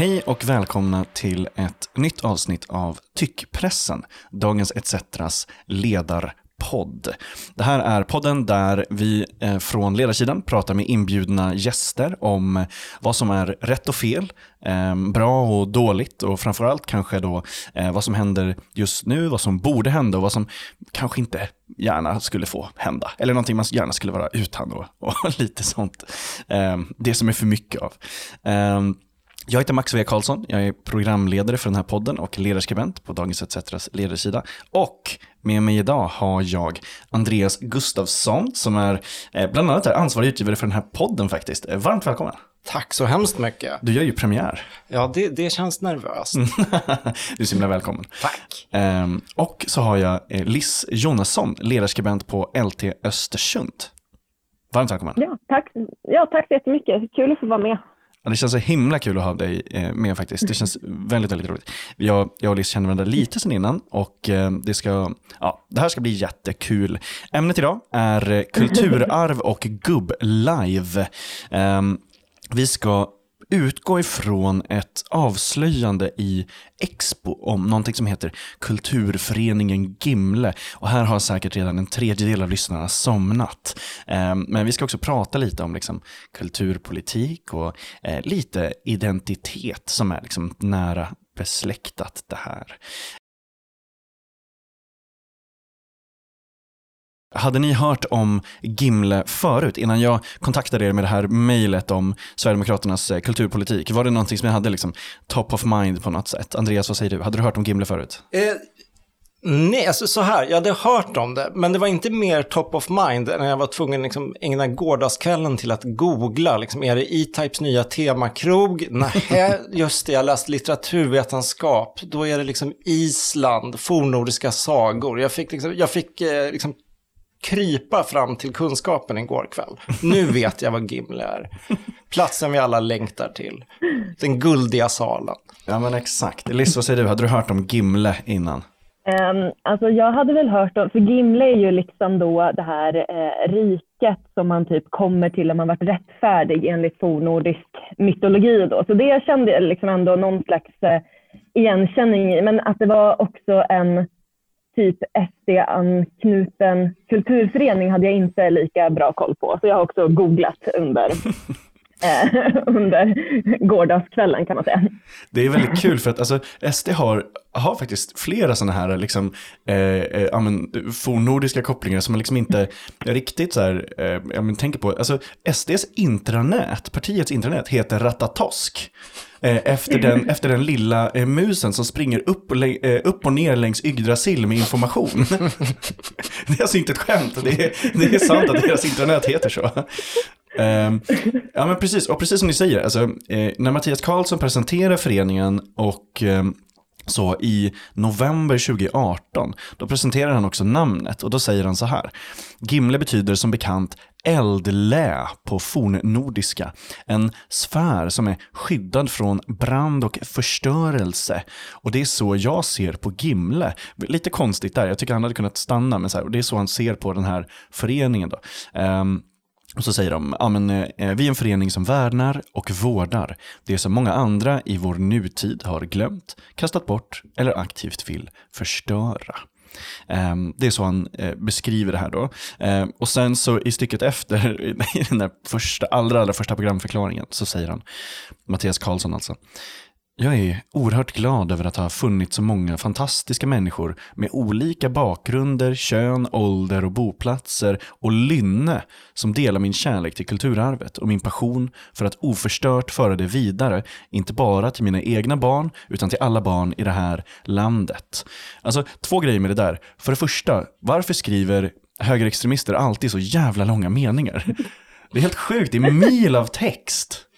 Hej 0.00 0.22
och 0.22 0.44
välkomna 0.44 1.04
till 1.12 1.48
ett 1.54 1.88
nytt 1.96 2.20
avsnitt 2.20 2.64
av 2.68 2.98
Tyckpressen, 3.16 4.04
Dagens 4.30 4.72
ETCs 4.76 5.46
ledarpodd. 5.66 7.08
Det 7.54 7.64
här 7.64 7.78
är 7.78 8.02
podden 8.02 8.46
där 8.46 8.86
vi 8.90 9.26
eh, 9.40 9.58
från 9.58 9.96
ledarsidan 9.96 10.42
pratar 10.42 10.74
med 10.74 10.86
inbjudna 10.86 11.54
gäster 11.54 12.24
om 12.24 12.64
vad 13.00 13.16
som 13.16 13.30
är 13.30 13.46
rätt 13.46 13.88
och 13.88 13.94
fel, 13.94 14.32
ehm, 14.64 15.12
bra 15.12 15.42
och 15.42 15.68
dåligt 15.68 16.22
och 16.22 16.40
framförallt 16.40 16.86
kanske 16.86 17.18
då 17.18 17.42
eh, 17.74 17.92
vad 17.92 18.04
som 18.04 18.14
händer 18.14 18.56
just 18.74 19.06
nu, 19.06 19.28
vad 19.28 19.40
som 19.40 19.58
borde 19.58 19.90
hända 19.90 20.18
och 20.18 20.22
vad 20.22 20.32
som 20.32 20.48
kanske 20.92 21.20
inte 21.20 21.48
gärna 21.78 22.20
skulle 22.20 22.46
få 22.46 22.68
hända. 22.76 23.10
Eller 23.18 23.34
någonting 23.34 23.56
man 23.56 23.64
gärna 23.70 23.92
skulle 23.92 24.12
vara 24.12 24.28
utan 24.28 24.72
och, 24.72 24.84
och 25.24 25.40
lite 25.40 25.62
sånt. 25.62 26.04
Ehm, 26.48 26.94
det 26.98 27.14
som 27.14 27.28
är 27.28 27.32
för 27.32 27.46
mycket 27.46 27.82
av. 27.82 27.92
Ehm, 28.44 28.96
jag 29.52 29.60
heter 29.60 29.74
Max 29.74 29.94
V. 29.94 30.04
Karlsson, 30.04 30.44
jag 30.48 30.66
är 30.66 30.72
programledare 30.72 31.56
för 31.56 31.70
den 31.70 31.76
här 31.76 31.82
podden 31.82 32.18
och 32.18 32.38
ledarskribent 32.38 33.04
på 33.04 33.12
Dagens 33.12 33.42
ETCs 33.42 33.88
ledarsida. 33.92 34.42
Och 34.70 35.10
med 35.42 35.62
mig 35.62 35.78
idag 35.78 36.06
har 36.06 36.42
jag 36.42 36.80
Andreas 37.10 37.58
Gustafsson 37.60 38.50
som 38.54 38.76
är 38.76 39.00
eh, 39.32 39.50
bland 39.52 39.70
annat 39.70 39.86
är 39.86 39.92
ansvarig 39.92 40.28
utgivare 40.28 40.56
för 40.56 40.66
den 40.66 40.72
här 40.72 40.84
podden 40.92 41.28
faktiskt. 41.28 41.68
Eh, 41.68 41.76
varmt 41.76 42.06
välkommen! 42.06 42.34
Tack 42.64 42.94
så 42.94 43.04
hemskt 43.04 43.38
mycket. 43.38 43.72
Du 43.82 43.92
gör 43.92 44.02
ju 44.02 44.12
premiär. 44.12 44.60
Ja, 44.88 45.10
det, 45.14 45.36
det 45.36 45.52
känns 45.52 45.82
nervöst. 45.82 46.34
du 47.36 47.42
är 47.42 47.44
så 47.44 47.54
himla 47.54 47.68
välkommen. 47.68 48.04
Tack. 48.22 48.68
Ehm, 48.70 49.20
och 49.36 49.64
så 49.68 49.80
har 49.80 49.96
jag 49.96 50.20
eh, 50.28 50.44
Liz 50.44 50.86
Jonasson, 50.88 51.54
ledarskribent 51.58 52.26
på 52.26 52.50
LT 52.54 52.84
Östersund. 53.04 53.74
Varmt 54.74 54.90
välkommen. 54.90 55.14
Ja, 55.16 55.38
tack. 55.48 55.72
Ja, 56.02 56.26
tack 56.30 56.48
så 56.48 56.54
jättemycket. 56.54 57.12
Kul 57.16 57.32
att 57.32 57.40
få 57.40 57.46
vara 57.46 57.58
med. 57.58 57.78
Ja, 58.22 58.30
det 58.30 58.36
känns 58.36 58.52
så 58.52 58.58
himla 58.58 58.98
kul 58.98 59.18
att 59.18 59.24
ha 59.24 59.34
dig 59.34 59.62
eh, 59.70 59.92
med 59.92 60.16
faktiskt. 60.16 60.48
Det 60.48 60.54
känns 60.54 60.78
väldigt, 60.82 61.32
väldigt 61.32 61.50
roligt. 61.50 61.70
Jag, 61.96 62.30
jag 62.38 62.50
och 62.50 62.56
Liz 62.56 62.68
känner 62.68 62.86
varandra 62.86 63.04
lite 63.04 63.40
sedan 63.40 63.52
innan 63.52 63.80
och 63.90 64.28
eh, 64.28 64.50
det, 64.50 64.74
ska, 64.74 65.14
ja, 65.40 65.66
det 65.70 65.80
här 65.80 65.88
ska 65.88 66.00
bli 66.00 66.10
jättekul. 66.10 66.98
Ämnet 67.32 67.58
idag 67.58 67.80
är 67.92 68.44
kulturarv 68.52 69.40
och 69.40 69.60
gubb-live. 69.60 71.06
Ehm, 71.50 71.98
vi 72.50 72.66
ska 72.66 73.08
utgå 73.50 74.00
ifrån 74.00 74.62
ett 74.68 75.04
avslöjande 75.10 76.10
i 76.16 76.46
Expo 76.80 77.32
om 77.32 77.66
någonting 77.66 77.94
som 77.94 78.06
heter 78.06 78.32
Kulturföreningen 78.58 79.96
Gimle. 80.00 80.54
Och 80.74 80.88
här 80.88 81.04
har 81.04 81.18
säkert 81.18 81.56
redan 81.56 81.78
en 81.78 81.86
tredjedel 81.86 82.42
av 82.42 82.50
lyssnarna 82.50 82.88
somnat. 82.88 83.80
Ehm, 84.06 84.46
men 84.48 84.66
vi 84.66 84.72
ska 84.72 84.84
också 84.84 84.98
prata 84.98 85.38
lite 85.38 85.62
om 85.62 85.74
liksom 85.74 86.00
kulturpolitik 86.38 87.54
och 87.54 87.76
eh, 88.02 88.20
lite 88.22 88.72
identitet 88.84 89.82
som 89.86 90.12
är 90.12 90.20
liksom 90.22 90.54
nära 90.58 91.08
besläktat 91.36 92.24
det 92.26 92.36
här. 92.36 92.76
Hade 97.34 97.58
ni 97.58 97.72
hört 97.72 98.04
om 98.10 98.42
Gimle 98.62 99.22
förut, 99.26 99.78
innan 99.78 100.00
jag 100.00 100.20
kontaktade 100.38 100.84
er 100.84 100.92
med 100.92 101.04
det 101.04 101.08
här 101.08 101.26
mejlet 101.26 101.90
om 101.90 102.14
Sverigedemokraternas 102.36 103.10
eh, 103.10 103.20
kulturpolitik? 103.20 103.90
Var 103.90 104.04
det 104.04 104.10
någonting 104.10 104.38
som 104.38 104.46
jag 104.46 104.52
hade 104.52 104.70
liksom 104.70 104.92
top 105.26 105.52
of 105.52 105.64
mind 105.64 106.02
på 106.02 106.10
något 106.10 106.28
sätt? 106.28 106.54
Andreas, 106.54 106.88
vad 106.88 106.96
säger 106.96 107.10
du? 107.10 107.22
Hade 107.22 107.38
du 107.38 107.42
hört 107.42 107.56
om 107.56 107.64
Gimle 107.64 107.86
förut? 107.86 108.22
Eh, 108.32 108.40
nej, 109.42 109.86
alltså 109.86 110.06
så 110.06 110.20
här, 110.20 110.46
jag 110.46 110.54
hade 110.54 110.72
hört 110.72 111.16
om 111.16 111.34
det, 111.34 111.52
men 111.54 111.72
det 111.72 111.78
var 111.78 111.86
inte 111.86 112.10
mer 112.10 112.42
top 112.42 112.74
of 112.74 112.88
mind 112.88 113.26
när 113.26 113.48
jag 113.48 113.56
var 113.56 113.66
tvungen 113.66 114.00
att 114.00 114.04
liksom 114.04 114.34
ägna 114.40 114.66
gårdagskvällen 114.66 115.56
till 115.56 115.70
att 115.70 115.82
googla, 115.84 116.56
liksom, 116.58 116.82
är 116.82 116.96
det 116.96 117.14
E-Types 117.14 117.60
nya 117.60 117.84
temakrog? 117.84 118.86
Nej, 118.90 119.60
just 119.72 120.06
det, 120.06 120.12
jag 120.12 120.24
läst 120.24 120.48
litteraturvetenskap, 120.48 122.00
då 122.02 122.26
är 122.26 122.38
det 122.38 122.44
liksom 122.44 122.72
Island, 122.84 123.80
fornnordiska 123.80 124.52
sagor. 124.52 125.20
Jag 125.20 125.32
fick, 125.32 125.52
liksom, 125.52 125.74
jag 125.76 125.90
fick 125.90 126.20
eh, 126.20 126.52
liksom 126.52 126.74
krypa 127.42 128.02
fram 128.02 128.36
till 128.36 128.52
kunskapen 128.52 129.18
igår 129.18 129.46
kväll. 129.50 129.76
Nu 130.02 130.32
vet 130.32 130.62
jag 130.62 130.70
vad 130.70 130.90
Gimle 130.90 131.24
är. 131.24 131.48
Platsen 132.12 132.52
vi 132.52 132.58
alla 132.58 132.80
längtar 132.80 133.28
till. 133.28 133.64
Den 134.20 134.38
guldiga 134.38 134.88
salen. 134.88 135.34
Ja 135.66 135.78
men 135.78 135.94
exakt. 135.94 136.48
Liz, 136.48 136.76
vad 136.76 136.84
säger 136.84 137.02
du? 137.02 137.08
Hade 137.08 137.22
du 137.22 137.28
hört 137.28 137.50
om 137.50 137.66
Gimle 137.70 138.16
innan? 138.24 138.62
Um, 139.06 139.52
alltså 139.62 139.88
jag 139.88 140.12
hade 140.12 140.32
väl 140.32 140.48
hört 140.48 140.78
om, 140.78 140.90
för 140.90 140.98
Gimle 140.98 141.44
är 141.44 141.56
ju 141.56 141.70
liksom 141.70 142.18
då 142.18 142.52
det 142.54 142.62
här 142.62 142.94
eh, 142.96 143.52
riket 143.52 144.18
som 144.34 144.48
man 144.48 144.66
typ 144.66 144.84
kommer 144.90 145.30
till 145.30 145.50
om 145.50 145.56
man 145.56 145.68
varit 145.68 145.82
rättfärdig 145.82 146.66
enligt 146.66 146.98
fornnordisk 146.98 147.66
mytologi 147.98 148.66
då. 148.66 148.84
Så 148.86 148.94
det 148.94 149.24
kände 149.26 149.52
jag 149.52 149.62
liksom 149.62 149.88
ändå 149.88 150.16
någon 150.16 150.42
slags 150.42 150.82
eh, 150.82 151.00
igenkänning 151.54 152.32
i. 152.34 152.42
Men 152.42 152.60
att 152.60 152.78
det 152.78 152.86
var 152.86 153.22
också 153.22 153.64
en 153.68 154.06
typ 154.76 154.96
SD-anknuten 155.30 156.94
kulturförening 157.08 157.90
hade 157.90 158.06
jag 158.06 158.14
inte 158.14 158.50
lika 158.50 158.90
bra 158.90 159.12
koll 159.12 159.34
på. 159.34 159.58
Så 159.60 159.66
jag 159.66 159.74
har 159.74 159.82
också 159.82 160.08
googlat 160.08 160.68
under 160.78 161.10
under 162.66 163.14
gårdagskvällen 163.66 164.46
kan 164.46 164.56
man 164.56 164.64
säga. 164.64 164.82
Det 165.30 165.46
är 165.46 165.50
väldigt 165.50 165.80
kul 165.80 165.98
för 165.98 166.10
att 166.10 166.18
alltså, 166.18 166.40
SD 166.72 166.88
har, 166.88 167.24
har 167.52 167.74
faktiskt 167.74 168.18
flera 168.18 168.54
sådana 168.54 168.72
här 168.72 168.96
liksom, 168.96 169.32
eh, 169.68 169.76
eh, 169.76 170.40
fornnordiska 171.04 171.62
kopplingar 171.62 172.00
som 172.00 172.12
man 172.12 172.18
liksom 172.18 172.36
inte 172.36 172.68
riktigt 173.04 173.52
så 173.52 173.60
här, 173.60 173.88
eh, 173.98 174.42
men, 174.42 174.56
tänker 174.56 174.78
på. 174.78 174.90
Alltså, 174.90 175.18
SDs 175.52 175.86
intranät, 175.96 176.92
partiets 176.92 177.32
intranät 177.32 177.68
heter 177.68 177.98
Ratatosk. 177.98 178.90
Eh, 179.42 179.60
efter, 179.64 179.98
den, 179.98 180.28
efter 180.30 180.48
den 180.48 180.64
lilla 180.64 181.10
eh, 181.10 181.26
musen 181.26 181.72
som 181.72 181.84
springer 181.84 182.22
upp 182.26 182.50
och, 182.50 182.56
eh, 182.56 183.00
upp 183.04 183.26
och 183.26 183.32
ner 183.32 183.56
längs 183.56 183.84
Yggdrasil 183.84 184.46
med 184.46 184.58
information. 184.58 185.26
det 186.46 186.58
är 186.58 186.62
alltså 186.62 186.78
inte 186.78 186.92
ett 186.92 186.98
skämt, 186.98 187.44
det 187.44 187.50
är, 187.50 187.98
det 187.98 188.14
är 188.14 188.18
sant 188.18 188.50
att 188.50 188.62
deras 188.62 188.84
intranät 188.84 189.26
heter 189.26 189.48
så. 189.48 189.70
Um, 190.58 191.00
ja 191.54 191.66
men 191.66 191.76
precis, 191.76 192.08
och 192.08 192.18
precis 192.18 192.38
som 192.38 192.46
ni 192.46 192.54
säger, 192.54 192.80
alltså, 192.80 193.02
eh, 193.28 193.52
när 193.58 193.70
Mattias 193.70 194.00
Karlsson 194.00 194.38
presenterar 194.38 194.96
föreningen 194.96 195.60
och 195.76 196.22
eh, 196.22 196.44
så 197.06 197.36
i 197.40 197.72
november 197.94 198.66
2018, 198.66 199.52
då 199.76 199.86
presenterar 199.86 200.32
han 200.32 200.44
också 200.44 200.64
namnet 200.64 201.22
och 201.22 201.30
då 201.30 201.38
säger 201.38 201.64
han 201.64 201.76
så 201.76 201.86
här. 201.86 202.10
Gimle 202.60 202.98
betyder 202.98 203.34
som 203.34 203.50
bekant 203.50 203.96
eldlä 204.24 205.26
på 205.44 205.58
fornnordiska. 205.58 206.72
En 207.06 207.30
sfär 207.48 208.08
som 208.08 208.28
är 208.28 208.36
skyddad 208.52 209.10
från 209.10 209.40
brand 209.46 210.04
och 210.04 210.18
förstörelse. 210.22 211.42
Och 211.72 211.90
det 211.90 212.00
är 212.00 212.04
så 212.04 212.36
jag 212.36 212.64
ser 212.64 212.92
på 212.92 213.12
Gimle. 213.18 213.74
Lite 213.96 214.30
konstigt 214.30 214.74
där, 214.74 214.88
jag 214.88 214.98
tycker 214.98 215.14
han 215.14 215.22
hade 215.22 215.34
kunnat 215.34 215.56
stanna, 215.56 215.98
men 215.98 216.10
så 216.10 216.18
här, 216.18 216.24
och 216.24 216.30
det 216.30 216.38
är 216.38 216.42
så 216.42 216.56
han 216.56 216.68
ser 216.68 216.94
på 216.94 217.12
den 217.12 217.24
här 217.24 217.46
föreningen. 217.70 218.28
Då. 218.28 218.40
Um, 218.80 219.22
och 219.76 219.84
så 219.84 219.92
säger 219.92 220.10
de, 220.10 220.36
ja 220.38 220.48
men 220.48 220.70
eh, 220.70 221.14
vi 221.14 221.24
är 221.24 221.28
en 221.28 221.34
förening 221.34 221.70
som 221.70 221.84
värnar 221.84 222.42
och 222.52 222.70
vårdar 222.70 223.36
det 223.64 223.78
som 223.78 223.92
många 223.92 224.12
andra 224.12 224.62
i 224.64 224.76
vår 224.76 224.94
nutid 224.94 225.62
har 225.64 225.80
glömt, 225.80 226.36
kastat 226.54 226.86
bort 226.86 227.22
eller 227.36 227.58
aktivt 227.58 228.08
vill 228.10 228.30
förstöra. 228.54 229.36
Eh, 230.08 230.36
det 230.56 230.66
är 230.66 230.70
så 230.70 230.84
han 230.84 231.08
eh, 231.12 231.34
beskriver 231.34 231.92
det 231.92 231.98
här 231.98 232.10
då. 232.10 232.28
Ehm, 232.58 232.92
och 232.98 233.08
sen 233.08 233.36
så 233.36 233.60
i 233.60 233.72
stycket 233.72 234.02
efter, 234.02 234.60
i 234.96 235.02
den 235.08 235.18
där 235.18 235.30
första, 235.46 235.86
allra, 235.86 236.20
allra 236.20 236.32
första 236.32 236.56
programförklaringen, 236.56 237.26
så 237.30 237.46
säger 237.46 237.68
han, 237.68 237.82
Mattias 238.48 238.78
Karlsson 238.78 239.14
alltså, 239.14 239.34
jag 240.22 240.38
är 240.38 240.62
oerhört 240.72 241.12
glad 241.12 241.52
över 241.52 241.64
att 241.64 241.76
ha 241.76 241.88
funnit 241.88 242.32
så 242.32 242.42
många 242.42 242.78
fantastiska 242.78 243.46
människor 243.46 243.96
med 244.14 244.28
olika 244.32 244.88
bakgrunder, 244.88 245.74
kön, 245.74 246.28
ålder 246.32 246.84
och 246.84 246.92
boplatser 246.92 247.78
och 248.00 248.12
lynne 248.12 248.82
som 249.14 249.32
delar 249.32 249.60
min 249.60 249.72
kärlek 249.72 250.14
till 250.14 250.26
kulturarvet 250.26 250.98
och 250.98 251.08
min 251.08 251.20
passion 251.20 251.70
för 251.94 252.04
att 252.04 252.14
oförstört 252.14 252.90
föra 252.90 253.16
det 253.16 253.26
vidare, 253.26 253.82
inte 254.10 254.32
bara 254.32 254.70
till 254.70 254.84
mina 254.84 255.02
egna 255.02 255.36
barn 255.36 255.70
utan 255.88 256.10
till 256.10 256.18
alla 256.20 256.40
barn 256.40 256.74
i 256.76 256.84
det 256.84 256.90
här 256.90 257.24
landet. 257.44 258.26
Alltså, 258.62 258.84
två 259.00 259.20
grejer 259.20 259.40
med 259.40 259.50
det 259.50 259.54
där. 259.54 259.78
För 259.98 260.12
det 260.12 260.16
första, 260.16 260.64
varför 260.80 261.14
skriver 261.14 261.70
högerextremister 261.98 262.74
alltid 262.74 263.10
så 263.10 263.18
jävla 263.18 263.64
långa 263.64 263.88
meningar? 263.88 264.44
Det 265.12 265.18
är 265.18 265.22
helt 265.22 265.34
sjukt, 265.34 265.72
det 265.72 265.78
är 265.78 265.90
mil 265.90 266.36
av 266.36 266.46
text 266.46 267.29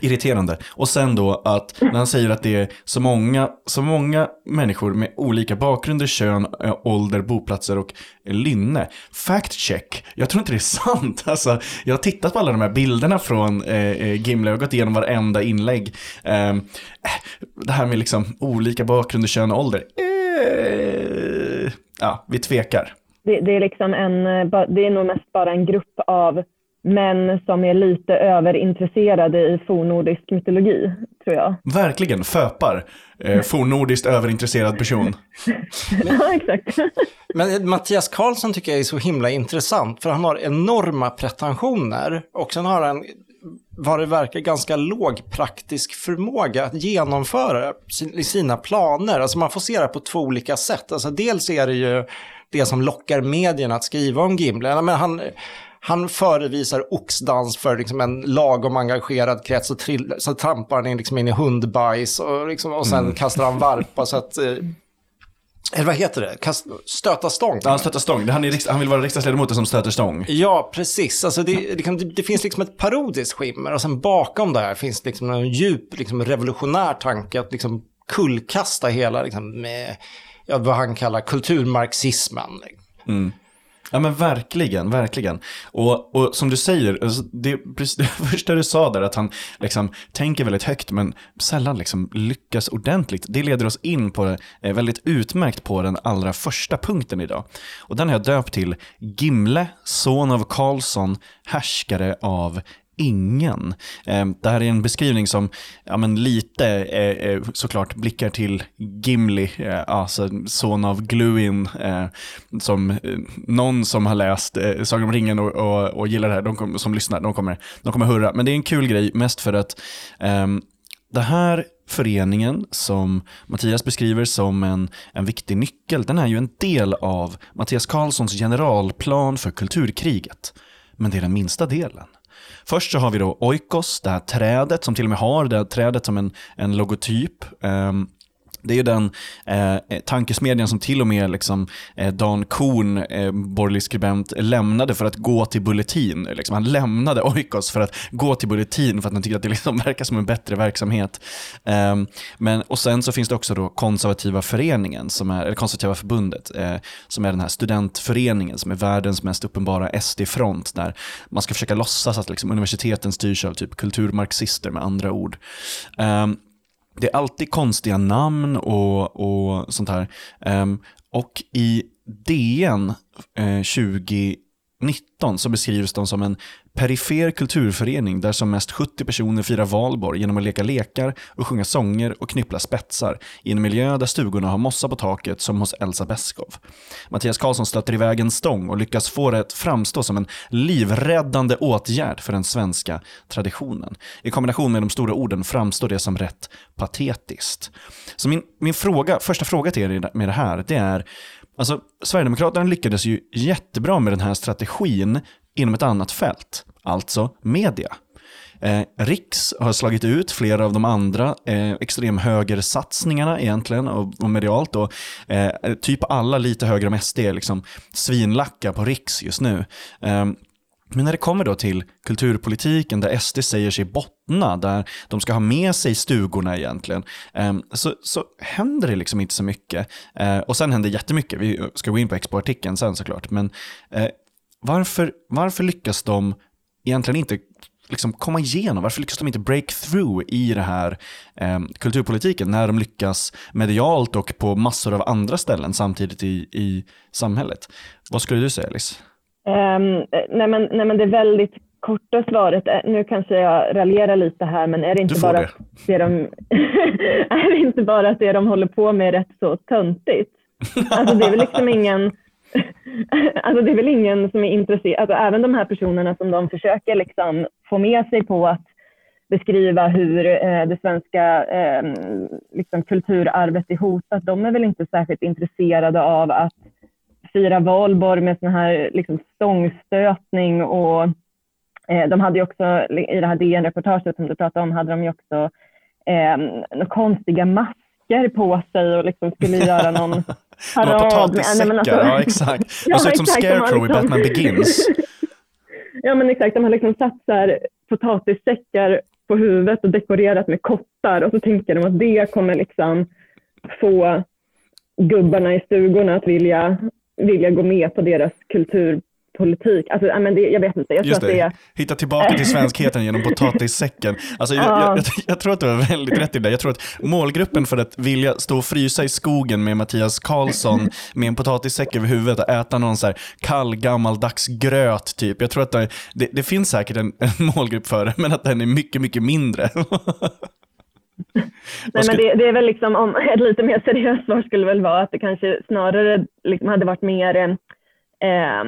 irriterande. 0.00 0.58
Och 0.70 0.88
sen 0.88 1.14
då 1.14 1.42
att 1.44 1.80
när 1.80 1.90
han 1.90 2.06
säger 2.06 2.30
att 2.30 2.42
det 2.42 2.54
är 2.54 2.68
så 2.84 3.00
många, 3.00 3.50
så 3.66 3.82
många 3.82 4.28
människor 4.46 4.94
med 4.94 5.12
olika 5.16 5.56
bakgrunder, 5.56 6.06
kön, 6.06 6.46
eh, 6.64 6.76
ålder, 6.84 7.22
boplatser 7.22 7.78
och 7.78 7.94
eh, 8.26 8.34
lynne. 8.34 8.88
Fact 9.26 9.52
check. 9.52 10.04
Jag 10.14 10.28
tror 10.28 10.40
inte 10.40 10.52
det 10.52 10.56
är 10.56 10.58
sant. 10.58 11.24
Alltså, 11.32 11.60
jag 11.84 11.94
har 11.94 11.98
tittat 11.98 12.32
på 12.32 12.38
alla 12.38 12.52
de 12.52 12.60
här 12.60 12.70
bilderna 12.70 13.18
från 13.18 13.64
eh, 13.64 13.90
eh 13.90 14.28
Gimle 14.28 14.52
och 14.52 14.60
gått 14.60 14.72
igenom 14.72 14.94
varenda 14.94 15.42
inlägg. 15.42 15.94
Eh, 16.24 16.54
det 17.54 17.72
här 17.72 17.86
med 17.86 17.98
liksom 17.98 18.24
olika 18.40 18.84
bakgrunder, 18.84 19.28
kön 19.28 19.52
och 19.52 19.58
ålder. 19.58 19.84
Eh, 19.96 21.72
ja, 22.00 22.24
vi 22.28 22.38
tvekar. 22.38 22.92
Det, 23.24 23.40
det, 23.40 23.56
är 23.56 23.60
liksom 23.60 23.94
en, 23.94 24.24
det 24.74 24.86
är 24.86 24.90
nog 24.90 25.06
mest 25.06 25.32
bara 25.32 25.52
en 25.52 25.66
grupp 25.66 25.94
av 26.06 26.42
män 26.82 27.40
som 27.46 27.64
är 27.64 27.74
lite 27.74 28.14
överintresserade 28.14 29.38
i 29.38 29.58
fornnordisk 29.66 30.22
mytologi, 30.30 30.92
tror 31.24 31.36
jag. 31.36 31.54
Verkligen, 31.74 32.24
föpar. 32.24 32.84
Eh, 33.18 33.40
fornnordiskt 33.40 34.06
överintresserad 34.06 34.78
person. 34.78 35.12
ja, 36.04 36.34
exakt. 36.34 36.78
Men 37.34 37.68
Mattias 37.68 38.08
Karlsson 38.08 38.52
tycker 38.52 38.72
jag 38.72 38.80
är 38.80 38.84
så 38.84 38.98
himla 38.98 39.30
intressant, 39.30 40.02
för 40.02 40.10
han 40.10 40.24
har 40.24 40.38
enorma 40.38 41.10
pretensioner 41.10 42.22
och 42.32 42.52
sen 42.52 42.64
har 42.64 42.82
han 42.82 43.04
vad 43.76 43.98
det 43.98 44.06
verkar 44.06 44.40
ganska 44.40 44.76
låg 44.76 45.30
praktisk 45.30 45.94
förmåga 45.94 46.64
att 46.64 46.74
genomföra 46.74 47.72
sina 48.22 48.56
planer. 48.56 49.20
Alltså 49.20 49.38
man 49.38 49.50
får 49.50 49.60
se 49.60 49.80
det 49.80 49.88
på 49.88 50.00
två 50.00 50.20
olika 50.20 50.56
sätt. 50.56 50.92
Alltså 50.92 51.10
dels 51.10 51.50
är 51.50 51.66
det 51.66 51.74
ju 51.74 52.04
det 52.50 52.66
som 52.66 52.82
lockar 52.82 53.20
medierna 53.20 53.74
att 53.74 53.84
skriva 53.84 54.22
om 54.22 54.36
Gimle. 54.36 54.82
Men 54.82 54.94
han, 54.94 55.20
han 55.84 56.08
förevisar 56.08 56.94
oxdans 56.94 57.56
för 57.56 57.78
liksom 57.78 58.00
en 58.00 58.20
lagom 58.20 58.76
engagerad 58.76 59.44
krets 59.44 59.70
och 59.70 59.78
trill, 59.78 60.14
så 60.18 60.34
trampar 60.34 60.76
han 60.76 60.86
in, 60.86 60.96
liksom 60.96 61.18
in 61.18 61.28
i 61.28 61.30
hundbajs 61.30 62.20
och, 62.20 62.48
liksom, 62.48 62.72
och 62.72 62.86
sen 62.86 62.98
mm. 62.98 63.14
kastar 63.14 63.44
han 63.44 63.58
varpa 63.58 64.06
så 64.06 64.16
att... 64.16 64.38
Eh, 64.38 64.56
eller 65.72 65.84
vad 65.84 65.94
heter 65.94 66.20
det? 66.20 66.36
Kast, 66.40 66.66
stöta 66.86 67.30
stång? 67.30 67.60
Ja, 67.64 67.78
stöta 67.78 68.00
stång. 68.00 68.28
Han, 68.28 68.44
är, 68.44 68.70
han 68.70 68.80
vill 68.80 68.88
vara 68.88 69.00
riksdagsledamot 69.00 69.54
som 69.54 69.66
stöter 69.66 69.90
stång. 69.90 70.24
Ja, 70.28 70.70
precis. 70.74 71.24
Alltså 71.24 71.42
det, 71.42 71.74
det, 71.74 71.98
det, 71.98 72.04
det, 72.04 72.22
finns 72.22 72.44
liksom 72.44 72.62
ett 72.62 72.76
parodiskt 72.76 73.32
skimmer 73.32 73.72
och 73.72 73.80
sen 73.80 74.00
bakom 74.00 74.52
det 74.52 74.60
här 74.60 74.74
finns 74.74 75.04
liksom 75.04 75.30
en 75.30 75.48
djup 75.48 75.98
liksom 75.98 76.24
revolutionär 76.24 76.94
tanke 76.94 77.40
att 77.40 77.52
liksom 77.52 77.82
kullkasta 78.08 78.88
hela 78.88 79.22
liksom, 79.22 79.60
med 79.60 79.96
ja, 80.46 80.58
vad 80.58 80.74
han 80.74 80.94
kallar 80.94 81.20
kulturmarxismen. 81.20 82.50
Mm. 83.08 83.32
Ja 83.92 84.00
men 84.00 84.14
verkligen, 84.14 84.90
verkligen. 84.90 85.40
Och, 85.64 86.14
och 86.14 86.34
som 86.34 86.50
du 86.50 86.56
säger, 86.56 86.98
alltså, 87.02 87.22
det, 87.22 87.60
det 87.76 88.04
första 88.30 88.54
du 88.54 88.64
sa 88.64 88.92
där, 88.92 89.02
att 89.02 89.14
han 89.14 89.30
liksom 89.58 89.92
tänker 90.12 90.44
väldigt 90.44 90.62
högt 90.62 90.90
men 90.90 91.14
sällan 91.40 91.78
liksom 91.78 92.10
lyckas 92.12 92.68
ordentligt. 92.68 93.26
Det 93.28 93.42
leder 93.42 93.66
oss 93.66 93.78
in 93.82 94.10
på, 94.10 94.36
eh, 94.62 94.74
väldigt 94.74 95.00
utmärkt 95.04 95.64
på 95.64 95.82
den 95.82 95.96
allra 96.04 96.32
första 96.32 96.78
punkten 96.78 97.20
idag. 97.20 97.44
Och 97.80 97.96
den 97.96 98.08
har 98.08 98.14
jag 98.14 98.24
döpt 98.24 98.52
till 98.52 98.74
Gimle, 98.98 99.66
son 99.84 100.30
av 100.30 100.44
Karlsson, 100.44 101.16
härskare 101.46 102.16
av 102.20 102.60
ingen. 102.96 103.74
Ehm, 104.06 104.34
det 104.42 104.50
här 104.50 104.62
är 104.62 104.68
en 104.68 104.82
beskrivning 104.82 105.26
som 105.26 105.48
ja, 105.84 105.96
men 105.96 106.22
lite 106.22 106.66
eh, 106.68 107.30
eh, 107.30 107.42
såklart 107.52 107.94
blickar 107.94 108.30
till 108.30 108.62
Gimli, 109.04 109.50
eh, 109.56 109.82
alltså 109.86 110.28
son 110.46 110.84
av 110.84 111.02
Gluin, 111.02 111.68
som 112.60 112.98
någon 113.36 113.84
som 113.84 114.06
har 114.06 114.14
läst 114.14 114.58
Sagan 114.82 115.04
om 115.04 115.12
ringen 115.12 115.38
och, 115.38 115.52
och, 115.52 115.88
och 115.88 116.08
gillar 116.08 116.28
det 116.28 116.34
här, 116.34 116.42
de 116.42 116.56
kom, 116.56 116.78
som 116.78 116.94
lyssnar, 116.94 117.20
de 117.20 117.34
kommer, 117.34 117.58
de 117.82 117.92
kommer 117.92 118.06
hurra. 118.06 118.32
Men 118.32 118.46
det 118.46 118.52
är 118.52 118.54
en 118.54 118.62
kul 118.62 118.86
grej, 118.86 119.10
mest 119.14 119.40
för 119.40 119.52
att 119.52 119.80
um, 120.20 120.62
det 121.12 121.20
här 121.20 121.64
föreningen 121.88 122.66
som 122.70 123.22
Mattias 123.46 123.84
beskriver 123.84 124.24
som 124.24 124.62
en, 124.62 124.88
en 125.14 125.24
viktig 125.24 125.56
nyckel, 125.56 126.02
den 126.02 126.18
är 126.18 126.26
ju 126.26 126.38
en 126.38 126.48
del 126.60 126.94
av 126.94 127.36
Mattias 127.54 127.86
Karlssons 127.86 128.32
generalplan 128.32 129.36
för 129.36 129.50
kulturkriget. 129.50 130.54
Men 130.96 131.10
det 131.10 131.16
är 131.16 131.22
den 131.22 131.32
minsta 131.32 131.66
delen. 131.66 132.06
Först 132.64 132.92
så 132.92 132.98
har 132.98 133.10
vi 133.10 133.18
då 133.18 133.36
Oikos, 133.40 134.00
det 134.00 134.10
här 134.10 134.20
trädet 134.20 134.84
som 134.84 134.94
till 134.94 135.04
och 135.04 135.10
med 135.10 135.18
har 135.18 135.44
det 135.44 135.56
här 135.56 135.64
trädet 135.64 136.06
som 136.06 136.18
en, 136.18 136.30
en 136.56 136.76
logotyp. 136.76 137.44
Um, 137.60 138.08
det 138.62 138.74
är 138.74 138.76
ju 138.76 138.82
den 138.82 139.10
eh, 139.46 140.00
tankesmedjan 140.04 140.68
som 140.68 140.78
till 140.78 141.00
och 141.00 141.06
med 141.06 141.30
liksom, 141.30 141.66
eh, 141.96 142.12
Dan 142.12 142.44
Korn, 142.44 142.98
eh, 142.98 143.32
borgerlig 143.32 143.82
skribent, 143.82 144.32
lämnade 144.36 144.94
för 144.94 145.04
att 145.04 145.16
gå 145.16 145.46
till 145.46 145.60
Bulletin. 145.60 146.28
Liksom, 146.36 146.54
han 146.54 146.64
lämnade 146.64 147.22
Oikos 147.22 147.70
för 147.70 147.80
att 147.80 147.94
gå 148.10 148.34
till 148.34 148.48
Bulletin 148.48 149.02
för 149.02 149.08
att 149.08 149.12
han 149.12 149.22
tyckte 149.22 149.36
att 149.36 149.42
det 149.42 149.48
liksom 149.48 149.76
verkar 149.84 150.04
som 150.04 150.18
en 150.18 150.26
bättre 150.26 150.56
verksamhet. 150.56 151.20
Eh, 151.64 151.96
men, 152.38 152.62
och 152.62 152.78
sen 152.78 153.02
så 153.02 153.12
finns 153.12 153.28
det 153.28 153.34
också 153.34 153.54
då 153.54 153.68
konservativa 153.68 154.42
föreningen, 154.42 155.10
som 155.10 155.30
är, 155.30 155.44
eller 155.44 155.54
konservativa 155.54 155.94
förbundet, 155.94 156.56
eh, 156.56 156.76
som 157.08 157.24
är 157.24 157.30
den 157.30 157.40
här 157.40 157.48
studentföreningen 157.48 158.58
som 158.58 158.70
är 158.70 158.76
världens 158.76 159.22
mest 159.22 159.44
uppenbara 159.44 160.00
SD-front, 160.00 160.74
där 160.74 160.94
man 161.30 161.42
ska 161.42 161.54
försöka 161.54 161.74
låtsas 161.74 162.18
att 162.18 162.30
liksom, 162.30 162.50
universiteten 162.50 163.12
styrs 163.12 163.44
av 163.44 163.54
typ 163.54 163.76
kulturmarxister 163.76 164.70
med 164.70 164.82
andra 164.82 165.12
ord. 165.12 165.36
Ehm, 165.98 166.36
det 167.00 167.06
är 167.06 167.16
alltid 167.16 167.50
konstiga 167.50 167.98
namn 167.98 168.56
och, 168.56 169.20
och 169.20 169.74
sånt 169.74 169.88
här. 169.88 170.08
Ehm, 170.40 170.78
och 171.12 171.42
i 171.52 171.82
DN 172.26 172.92
eh, 173.38 173.62
20 173.62 174.36
19 174.82 175.38
så 175.38 175.48
beskrivs 175.48 175.92
de 175.92 176.06
som 176.06 176.22
en 176.22 176.36
perifer 176.74 177.30
kulturförening 177.30 178.20
där 178.20 178.32
som 178.32 178.50
mest 178.50 178.72
70 178.72 179.04
personer 179.04 179.42
firar 179.42 179.64
valborg 179.64 180.20
genom 180.20 180.36
att 180.36 180.42
leka 180.42 180.62
lekar 180.62 181.14
och 181.28 181.46
sjunga 181.46 181.64
sånger 181.64 182.22
och 182.22 182.30
knyppla 182.30 182.58
spetsar 182.58 183.18
i 183.42 183.52
en 183.52 183.62
miljö 183.62 183.98
där 183.98 184.06
stugorna 184.06 184.48
har 184.48 184.58
mossa 184.58 184.88
på 184.88 184.96
taket 184.96 185.40
som 185.40 185.60
hos 185.60 185.72
Elsa 185.72 186.04
Beskow. 186.04 186.54
Mattias 187.10 187.38
Karlsson 187.38 187.66
stöter 187.66 187.94
iväg 187.94 188.20
en 188.20 188.30
stång 188.30 188.68
och 188.68 188.78
lyckas 188.78 189.10
få 189.10 189.30
det 189.30 189.38
att 189.38 189.52
framstå 189.52 190.02
som 190.02 190.16
en 190.16 190.26
livräddande 190.48 191.56
åtgärd 191.56 192.20
för 192.20 192.32
den 192.32 192.44
svenska 192.44 193.00
traditionen. 193.28 193.94
I 194.22 194.30
kombination 194.30 194.72
med 194.72 194.82
de 194.82 194.90
stora 194.90 195.12
orden 195.14 195.44
framstår 195.44 195.88
det 195.88 195.98
som 195.98 196.18
rätt 196.18 196.50
patetiskt. 196.76 197.70
Så 198.16 198.28
min, 198.28 198.42
min 198.60 198.74
fråga, 198.74 199.18
första 199.20 199.44
fråga 199.44 199.70
till 199.70 199.82
er 199.82 200.10
med 200.14 200.28
det 200.28 200.32
här, 200.32 200.64
det 200.68 200.76
är 200.76 201.04
Alltså, 201.56 201.80
Sverigedemokraterna 202.02 202.64
lyckades 202.64 203.04
ju 203.04 203.20
jättebra 203.34 204.00
med 204.00 204.12
den 204.12 204.20
här 204.20 204.34
strategin 204.34 205.20
inom 205.54 205.74
ett 205.74 205.82
annat 205.82 206.12
fält, 206.12 206.64
alltså 206.82 207.30
media. 207.42 207.96
Eh, 208.60 208.82
Riks 208.98 209.54
har 209.60 209.72
slagit 209.72 210.04
ut 210.04 210.30
flera 210.30 210.64
av 210.64 210.72
de 210.72 210.84
andra 210.84 211.34
eh, 211.46 211.72
extremhögersatsningarna 211.72 213.40
egentligen 213.40 213.88
och, 213.88 214.14
och 214.22 214.30
medialt. 214.30 214.76
Och, 214.76 214.92
eh, 215.26 215.74
typ 215.74 216.04
alla 216.10 216.38
lite 216.38 216.66
högre 216.66 216.86
om 216.86 216.98
SD 216.98 217.18
är 217.18 217.32
liksom 217.32 217.62
svinlacka 217.92 218.72
på 218.72 218.84
Riks 218.84 219.22
just 219.22 219.40
nu. 219.40 219.64
Eh, 220.00 220.26
men 220.94 221.04
när 221.04 221.12
det 221.12 221.18
kommer 221.18 221.44
då 221.44 221.54
till 221.54 221.84
kulturpolitiken 222.06 223.00
där 223.00 223.18
SD 223.18 223.44
säger 223.44 223.70
sig 223.70 223.84
bottna, 223.84 224.56
där 224.56 224.84
de 225.08 225.20
ska 225.20 225.32
ha 225.32 225.40
med 225.40 225.76
sig 225.76 225.94
stugorna 225.94 226.56
egentligen, 226.56 227.04
ehm, 227.34 227.62
så, 227.72 227.94
så 228.02 228.24
händer 228.38 228.88
det 228.88 228.96
liksom 228.96 229.20
inte 229.20 229.34
så 229.34 229.42
mycket. 229.42 229.88
Eh, 230.14 230.38
och 230.38 230.56
sen 230.56 230.72
händer 230.72 230.90
jättemycket, 230.90 231.40
vi 231.40 231.60
ska 231.74 231.90
gå 231.90 231.98
in 231.98 232.08
på 232.08 232.14
expo-artikeln 232.14 232.76
sen 232.76 232.96
såklart, 232.96 233.30
men 233.30 233.50
eh, 233.90 234.08
varför, 234.60 235.12
varför 235.28 235.64
lyckas 235.64 236.02
de 236.02 236.34
egentligen 236.84 237.16
inte 237.16 237.38
liksom 237.88 238.12
komma 238.12 238.40
igenom? 238.40 238.82
Varför 238.82 239.00
lyckas 239.00 239.18
de 239.18 239.26
inte 239.26 239.38
break 239.38 239.66
through 239.66 240.24
i 240.28 240.54
det 240.54 240.62
här 240.62 240.98
eh, 241.36 241.60
kulturpolitiken 241.78 242.50
när 242.50 242.66
de 242.66 242.78
lyckas 242.78 243.32
medialt 243.52 244.16
och 244.16 244.38
på 244.38 244.56
massor 244.56 244.94
av 244.94 245.08
andra 245.08 245.38
ställen 245.38 245.74
samtidigt 245.74 246.22
i, 246.22 246.48
i 246.52 246.84
samhället? 247.12 247.68
Vad 248.10 248.22
skulle 248.22 248.40
du 248.40 248.50
säga 248.50 248.66
Alice? 248.66 248.94
Um, 249.46 250.06
nej, 250.28 250.48
men, 250.48 250.68
nej 250.72 250.86
men 250.86 250.96
det 250.96 251.04
är 251.04 251.08
väldigt 251.08 251.54
korta 251.80 252.24
svaret, 252.28 252.64
nu 252.84 253.04
kanske 253.04 253.40
jag 253.40 253.76
raljerar 253.76 254.16
lite 254.16 254.44
här, 254.44 254.66
men 254.66 254.84
är 254.84 254.94
det 254.94 255.02
inte, 255.02 255.20
bara, 255.22 255.40
det. 255.40 255.48
Det 255.86 255.98
de, 255.98 256.28
är 257.30 257.50
det 257.50 257.56
inte 257.56 257.82
bara 257.82 258.08
att 258.08 258.18
det 258.18 258.32
de 258.32 258.46
håller 258.46 258.66
på 258.66 258.92
med 258.92 259.08
är 259.08 259.12
rätt 259.12 259.38
så 259.40 259.56
töntigt? 259.56 260.30
Alltså 260.90 261.14
det 261.14 261.24
är 261.24 261.30
väl 261.30 261.40
liksom 261.40 261.68
ingen, 261.68 262.02
alltså 263.42 263.62
det 263.62 263.70
är 263.70 263.74
väl 263.74 263.88
ingen 263.88 264.30
som 264.30 264.44
är 264.44 264.48
intresserad, 264.48 265.00
alltså 265.00 265.14
även 265.14 265.42
de 265.42 265.54
här 265.54 265.64
personerna 265.64 266.14
som 266.14 266.30
de 266.30 266.48
försöker 266.48 266.94
liksom 266.94 267.46
få 267.68 267.78
med 267.78 268.08
sig 268.08 268.26
på 268.26 268.46
att 268.46 268.64
beskriva 269.30 269.88
hur 269.88 270.26
eh, 270.26 270.66
det 270.66 270.78
svenska 270.80 271.44
eh, 271.44 271.82
liksom 272.52 272.82
kulturarvet 272.82 273.64
är 273.68 273.76
hotat, 273.76 274.22
de 274.22 274.44
är 274.44 274.52
väl 274.52 274.64
inte 274.64 274.86
särskilt 274.86 275.22
intresserade 275.22 276.02
av 276.02 276.30
att 276.30 276.52
fira 277.32 277.60
valborg 277.60 278.20
med 278.20 278.38
sån 278.38 278.52
här 278.52 278.90
liksom, 278.92 279.18
stångstötning 279.34 280.62
och 280.62 281.02
eh, 281.88 282.08
de 282.08 282.20
hade 282.20 282.38
ju 282.38 282.42
också 282.42 282.64
i 282.90 283.20
det 283.20 283.26
här 283.26 283.36
DN-reportaget 283.36 284.16
som 284.16 284.26
du 284.26 284.34
pratade 284.34 284.62
om 284.62 284.72
hade 284.72 284.90
de 284.90 285.02
ju 285.02 285.10
också 285.10 285.50
eh, 286.06 286.86
konstiga 286.88 287.44
masker 287.44 288.28
på 288.28 288.62
sig 288.72 288.96
och 288.96 289.04
liksom 289.04 289.30
skulle 289.30 289.56
göra 289.66 289.90
någon 289.90 290.22
parad. 290.74 291.02
Potatissäckar, 291.02 291.78
alltså, 291.78 291.94
ja 291.94 292.20
exakt. 292.20 292.86
De 292.86 292.98
ser 292.98 293.10
ut 293.10 293.16
som 293.16 293.26
Scarecrow 293.26 293.84
liksom... 293.84 293.84
i 293.84 293.88
Batman 293.88 294.22
Begins. 294.22 294.88
ja 296.02 296.14
men 296.14 296.30
exakt, 296.30 296.54
de 296.54 296.64
har 296.64 296.70
liksom 296.70 296.94
satt 296.94 297.16
så 297.26 297.32
här 297.32 297.58
potatissäckar 297.88 299.00
på 299.28 299.36
huvudet 299.36 299.84
och 299.84 299.90
dekorerat 299.90 300.48
med 300.48 300.62
kottar 300.62 301.22
och 301.22 301.30
så 301.30 301.40
tänker 301.40 301.74
de 301.74 301.84
att 301.84 301.98
det 301.98 302.32
kommer 302.32 302.54
liksom 302.54 303.06
få 303.80 304.22
gubbarna 304.96 305.54
i 305.54 305.60
stugorna 305.60 306.16
att 306.16 306.28
vilja, 306.28 306.76
vilja 307.16 307.50
gå 307.50 307.62
med 307.62 307.94
på 307.94 308.02
deras 308.02 308.32
kulturpolitik. 308.52 309.90
Alltså, 309.90 310.20
men 310.20 310.34
det, 310.34 310.40
jag 310.40 310.60
vet 310.60 310.76
inte. 310.76 310.94
Jag 310.94 311.06
Just 311.06 311.20
tror 311.20 311.30
det. 311.30 311.42
att 311.42 311.52
det 311.52 311.82
Hitta 311.82 311.94
tillbaka 311.94 312.36
till 312.36 312.46
svenskheten 312.50 313.04
genom 313.04 313.22
potatissäcken. 313.22 314.16
Alltså, 314.38 314.54
jag, 314.54 314.64
jag, 314.64 314.98
jag, 314.98 315.04
jag 315.26 315.40
tror 315.40 315.52
att 315.52 315.60
du 315.60 315.66
har 315.66 315.88
väldigt 315.88 316.18
rätt 316.18 316.36
i 316.36 316.38
det. 316.38 316.50
Jag 316.50 316.60
tror 316.60 316.70
att 316.70 316.98
målgruppen 317.02 317.66
för 317.66 317.76
att 317.76 317.98
vilja 317.98 318.34
stå 318.34 318.58
och 318.58 318.64
frysa 318.64 319.04
i 319.04 319.08
skogen 319.08 319.64
med 319.64 319.76
Mattias 319.76 320.18
Karlsson 320.18 320.88
med 321.14 321.28
en 321.28 321.34
potatissäck 321.34 321.96
över 321.96 322.06
huvudet 322.06 322.38
och 322.38 322.48
äta 322.48 322.78
någon 322.78 322.96
så 322.96 323.06
här 323.06 323.16
kall 323.40 323.76
gammaldags 323.76 324.46
gröt 324.46 325.16
typ. 325.16 325.40
Jag 325.40 325.50
tror 325.50 325.62
att 325.62 325.72
det, 325.72 325.88
det, 326.14 326.28
det 326.32 326.42
finns 326.42 326.70
säkert 326.70 326.96
en, 326.96 327.12
en 327.18 327.46
målgrupp 327.56 327.86
för 327.86 328.04
det, 328.04 328.14
men 328.16 328.32
att 328.32 328.44
den 328.44 328.60
är 328.60 328.66
mycket, 328.66 329.02
mycket 329.02 329.22
mindre. 329.22 329.68
Nej, 331.94 332.04
men 332.08 332.16
det, 332.16 332.34
det, 332.34 332.48
är 332.48 332.52
väl 332.52 332.66
liksom, 332.66 332.96
om 332.96 333.16
ett 333.34 333.40
lite 333.40 333.62
mer 333.62 333.82
seriöst 333.84 334.24
svar 334.24 334.42
skulle 334.42 334.66
väl 334.66 334.80
vara 334.80 335.00
att 335.00 335.10
det 335.10 335.18
kanske 335.18 335.60
snarare 335.66 336.26
liksom 336.44 336.68
hade 336.68 336.86
varit 336.86 337.02
mer, 337.02 337.36
eh, 338.20 338.64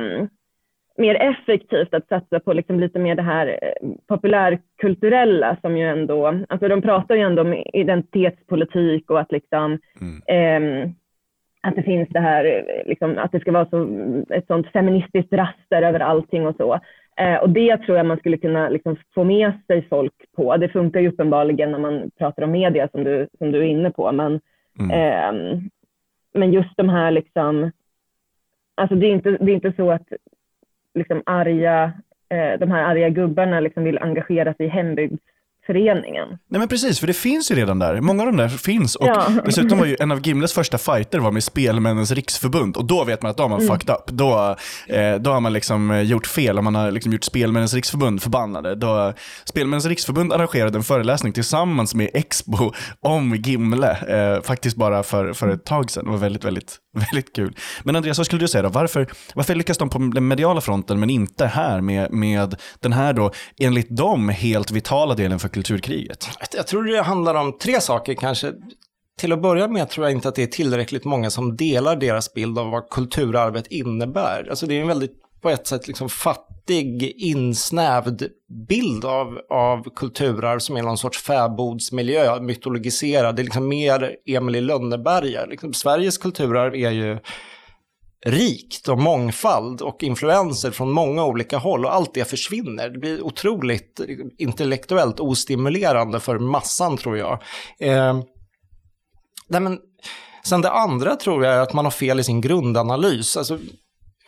mer 0.96 1.14
effektivt 1.14 1.94
att 1.94 2.08
satsa 2.08 2.40
på 2.40 2.52
liksom 2.52 2.80
lite 2.80 2.98
mer 2.98 3.14
det 3.14 3.22
här 3.22 3.46
eh, 3.62 3.88
populärkulturella 4.08 5.56
som 5.60 5.76
ju 5.76 5.88
ändå, 5.88 6.26
alltså 6.48 6.68
de 6.68 6.82
pratar 6.82 7.14
ju 7.14 7.20
ändå 7.20 7.42
om 7.42 7.54
identitetspolitik 7.72 9.10
och 9.10 9.20
att 9.20 9.32
liksom 9.32 9.78
mm. 10.00 10.22
eh, 10.26 10.90
att 11.64 11.76
det 11.76 11.82
finns 11.82 12.08
det 12.08 12.20
här, 12.20 12.64
liksom, 12.86 13.18
att 13.18 13.32
det 13.32 13.40
ska 13.40 13.52
vara 13.52 13.68
så, 13.70 13.88
ett 14.30 14.46
sånt 14.46 14.72
feministiskt 14.72 15.32
raster 15.32 15.82
över 15.82 16.00
allting 16.00 16.46
och 16.46 16.56
så. 16.56 16.80
Eh, 17.16 17.36
och 17.36 17.50
det 17.50 17.76
tror 17.76 17.96
jag 17.96 18.06
man 18.06 18.18
skulle 18.18 18.36
kunna 18.36 18.68
liksom 18.68 18.96
få 19.14 19.24
med 19.24 19.52
sig 19.66 19.88
folk 19.88 20.12
på. 20.36 20.56
Det 20.56 20.68
funkar 20.68 21.00
ju 21.00 21.08
uppenbarligen 21.08 21.70
när 21.70 21.78
man 21.78 22.10
pratar 22.18 22.42
om 22.42 22.50
media 22.50 22.88
som 22.88 23.04
du, 23.04 23.28
som 23.38 23.52
du 23.52 23.58
är 23.58 23.62
inne 23.62 23.90
på. 23.90 24.12
Men, 24.12 24.40
mm. 24.78 24.90
eh, 24.90 25.60
men 26.34 26.52
just 26.52 26.76
de 26.76 26.88
här, 26.88 27.10
liksom, 27.10 27.70
alltså 28.74 28.94
det 28.94 29.06
är 29.06 29.10
inte, 29.10 29.30
det 29.30 29.52
är 29.52 29.54
inte 29.54 29.72
så 29.76 29.90
att 29.90 30.08
liksom 30.94 31.22
arga, 31.26 31.92
eh, 32.28 32.58
de 32.58 32.70
här 32.70 32.84
arga 32.84 33.08
gubbarna 33.08 33.60
liksom 33.60 33.84
vill 33.84 33.98
engagera 33.98 34.54
sig 34.54 34.66
i 34.66 34.68
hembygds 34.68 35.22
föreningen. 35.66 36.28
Nej 36.28 36.58
men 36.58 36.68
precis, 36.68 37.00
för 37.00 37.06
det 37.06 37.12
finns 37.12 37.50
ju 37.50 37.54
redan 37.54 37.78
där. 37.78 38.00
Många 38.00 38.22
av 38.22 38.26
de 38.26 38.36
där 38.36 38.48
finns. 38.48 38.96
Och 38.96 39.06
ja. 39.06 39.26
dessutom 39.44 39.78
var 39.78 39.86
ju 39.86 39.96
en 40.00 40.12
av 40.12 40.26
Gimles 40.26 40.52
första 40.52 40.78
fighter 40.78 41.18
var 41.18 41.30
med 41.30 41.44
Spelmännens 41.44 42.10
riksförbund. 42.10 42.76
Och 42.76 42.84
då 42.84 43.04
vet 43.04 43.22
man 43.22 43.30
att 43.30 43.36
då 43.36 43.42
har 43.42 43.48
man 43.48 43.60
mm. 43.60 43.74
fucked 43.74 43.94
up. 43.94 44.06
Då, 44.06 44.56
eh, 44.88 45.14
då 45.14 45.30
har 45.30 45.40
man 45.40 45.52
liksom 45.52 45.90
eh, 45.90 46.00
gjort 46.00 46.26
fel. 46.26 46.58
Om 46.58 46.64
man 46.64 46.74
har 46.74 46.90
liksom 46.90 47.12
gjort 47.12 47.24
Spelmännens 47.24 47.74
riksförbund 47.74 48.22
förbannade. 48.22 48.74
Då, 48.74 49.12
Spelmännens 49.44 49.86
riksförbund 49.86 50.32
arrangerade 50.32 50.78
en 50.78 50.84
föreläsning 50.84 51.32
tillsammans 51.32 51.94
med 51.94 52.10
Expo 52.14 52.72
om 53.00 53.34
Gimle. 53.34 53.90
Eh, 53.90 54.42
faktiskt 54.42 54.76
bara 54.76 55.02
för, 55.02 55.32
för 55.32 55.48
ett 55.48 55.64
tag 55.64 55.90
sedan. 55.90 56.04
Det 56.04 56.10
var 56.10 56.18
väldigt, 56.18 56.44
väldigt, 56.44 56.78
väldigt 57.10 57.32
kul. 57.32 57.56
Men 57.82 57.96
Andreas, 57.96 58.18
vad 58.18 58.26
skulle 58.26 58.42
du 58.42 58.48
säga 58.48 58.62
då? 58.62 58.68
Varför, 58.68 59.06
varför 59.34 59.54
lyckas 59.54 59.78
de 59.78 59.90
på 59.90 59.98
den 59.98 60.28
mediala 60.28 60.60
fronten 60.60 61.00
men 61.00 61.10
inte 61.10 61.46
här 61.46 61.80
med, 61.80 62.12
med 62.12 62.56
den 62.80 62.92
här 62.92 63.12
då, 63.12 63.30
enligt 63.58 63.96
dem, 63.96 64.28
helt 64.28 64.70
vitala 64.70 65.14
delen 65.14 65.38
för 65.38 65.48
kulturkriget? 65.48 66.28
Jag 66.56 66.66
tror 66.66 66.84
det 66.84 67.02
handlar 67.02 67.34
om 67.34 67.58
tre 67.58 67.80
saker 67.80 68.14
kanske. 68.14 68.52
Till 69.18 69.32
att 69.32 69.42
börja 69.42 69.68
med 69.68 69.88
tror 69.90 70.06
jag 70.06 70.12
inte 70.12 70.28
att 70.28 70.34
det 70.34 70.42
är 70.42 70.46
tillräckligt 70.46 71.04
många 71.04 71.30
som 71.30 71.56
delar 71.56 71.96
deras 71.96 72.34
bild 72.34 72.58
av 72.58 72.70
vad 72.70 72.90
kulturarvet 72.90 73.66
innebär. 73.66 74.46
Alltså 74.50 74.66
det 74.66 74.74
är 74.74 74.80
en 74.80 74.88
väldigt, 74.88 75.12
på 75.42 75.50
ett 75.50 75.66
sätt, 75.66 75.88
liksom 75.88 76.08
fattig, 76.64 77.14
insnävd 77.16 78.28
bild 78.68 79.04
av, 79.04 79.38
av 79.50 79.94
kulturarv 79.96 80.58
som 80.58 80.76
är 80.76 80.82
någon 80.82 80.98
sorts 80.98 81.22
fäbodsmiljö, 81.22 82.40
mytologiserad. 82.40 83.36
Det 83.36 83.42
är 83.42 83.44
liksom 83.44 83.68
mer 83.68 84.16
Emil 84.26 84.56
i 84.56 84.60
Lönneberga. 84.60 85.46
Liksom, 85.46 85.72
Sveriges 85.72 86.18
kulturarv 86.18 86.74
är 86.74 86.90
ju 86.90 87.18
rikt 88.26 88.88
och 88.88 88.98
mångfald 88.98 89.80
och 89.80 90.02
influenser 90.02 90.70
från 90.70 90.92
många 90.92 91.24
olika 91.24 91.58
håll 91.58 91.84
och 91.84 91.94
allt 91.94 92.14
det 92.14 92.24
försvinner. 92.24 92.88
Det 92.90 92.98
blir 92.98 93.22
otroligt 93.22 94.00
liksom, 94.08 94.30
intellektuellt 94.38 95.20
ostimulerande 95.20 96.20
för 96.20 96.38
massan 96.38 96.96
tror 96.96 97.18
jag. 97.18 97.32
Eh, 97.78 98.20
nej 99.48 99.60
men, 99.60 99.78
sen 100.44 100.60
det 100.60 100.70
andra 100.70 101.16
tror 101.16 101.44
jag 101.44 101.54
är 101.54 101.60
att 101.60 101.72
man 101.72 101.84
har 101.86 101.92
fel 101.92 102.20
i 102.20 102.24
sin 102.24 102.40
grundanalys. 102.40 103.36
Alltså, 103.36 103.58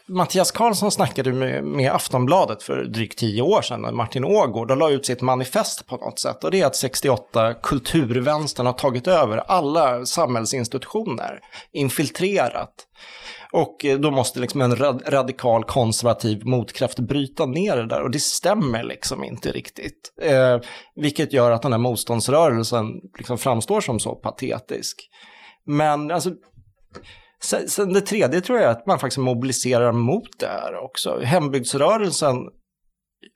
Mattias 0.09 0.51
Karlsson 0.51 0.91
snackade 0.93 1.33
med, 1.33 1.65
med 1.65 1.93
Aftonbladet 1.93 2.63
för 2.63 2.85
drygt 2.85 3.19
tio 3.19 3.43
år 3.43 3.63
sedan, 3.63 3.97
Martin 3.97 4.25
Ågård, 4.25 4.71
och 4.71 4.77
la 4.77 4.91
ut 4.91 5.07
sitt 5.07 5.23
manifest 5.23 5.87
på 5.87 5.97
något 5.97 6.19
sätt. 6.19 6.45
Och 6.45 6.51
det 6.51 6.61
är 6.61 6.67
att 6.67 6.77
68 6.77 7.55
kulturvänstern 7.55 8.67
har 8.67 8.73
tagit 8.73 9.07
över 9.07 9.39
alla 9.39 10.07
samhällsinstitutioner, 10.07 11.41
infiltrerat. 11.73 12.75
Och 13.53 13.85
eh, 13.85 13.99
då 13.99 14.11
måste 14.11 14.41
liksom 14.41 14.61
en 14.61 14.77
radikal 15.07 15.65
konservativ 15.65 16.47
motkraft 16.47 16.99
bryta 16.99 17.47
ner 17.47 17.77
det 17.77 17.87
där 17.87 18.03
och 18.03 18.11
det 18.11 18.21
stämmer 18.21 18.83
liksom 18.83 19.25
inte 19.25 19.53
riktigt. 19.53 20.13
Eh, 20.23 20.61
vilket 20.95 21.33
gör 21.33 21.51
att 21.51 21.63
den 21.63 21.73
här 21.73 21.79
motståndsrörelsen 21.79 22.87
liksom 23.19 23.39
framstår 23.39 23.81
som 23.81 24.01
så 24.01 24.15
patetisk. 24.15 25.09
Men 25.65 26.11
alltså, 26.11 26.31
sen, 27.43 27.69
sen 27.69 27.93
det 27.93 28.01
tredje 28.01 28.41
tror 28.41 28.59
jag 28.59 28.67
är 28.67 28.73
att 28.73 28.87
man 28.87 28.99
faktiskt 28.99 29.19
mobiliserar 29.19 29.93
mot 29.93 30.39
det 30.39 30.47
här 30.47 30.85
också. 30.85 31.21
Hembygdsrörelsen 31.21 32.37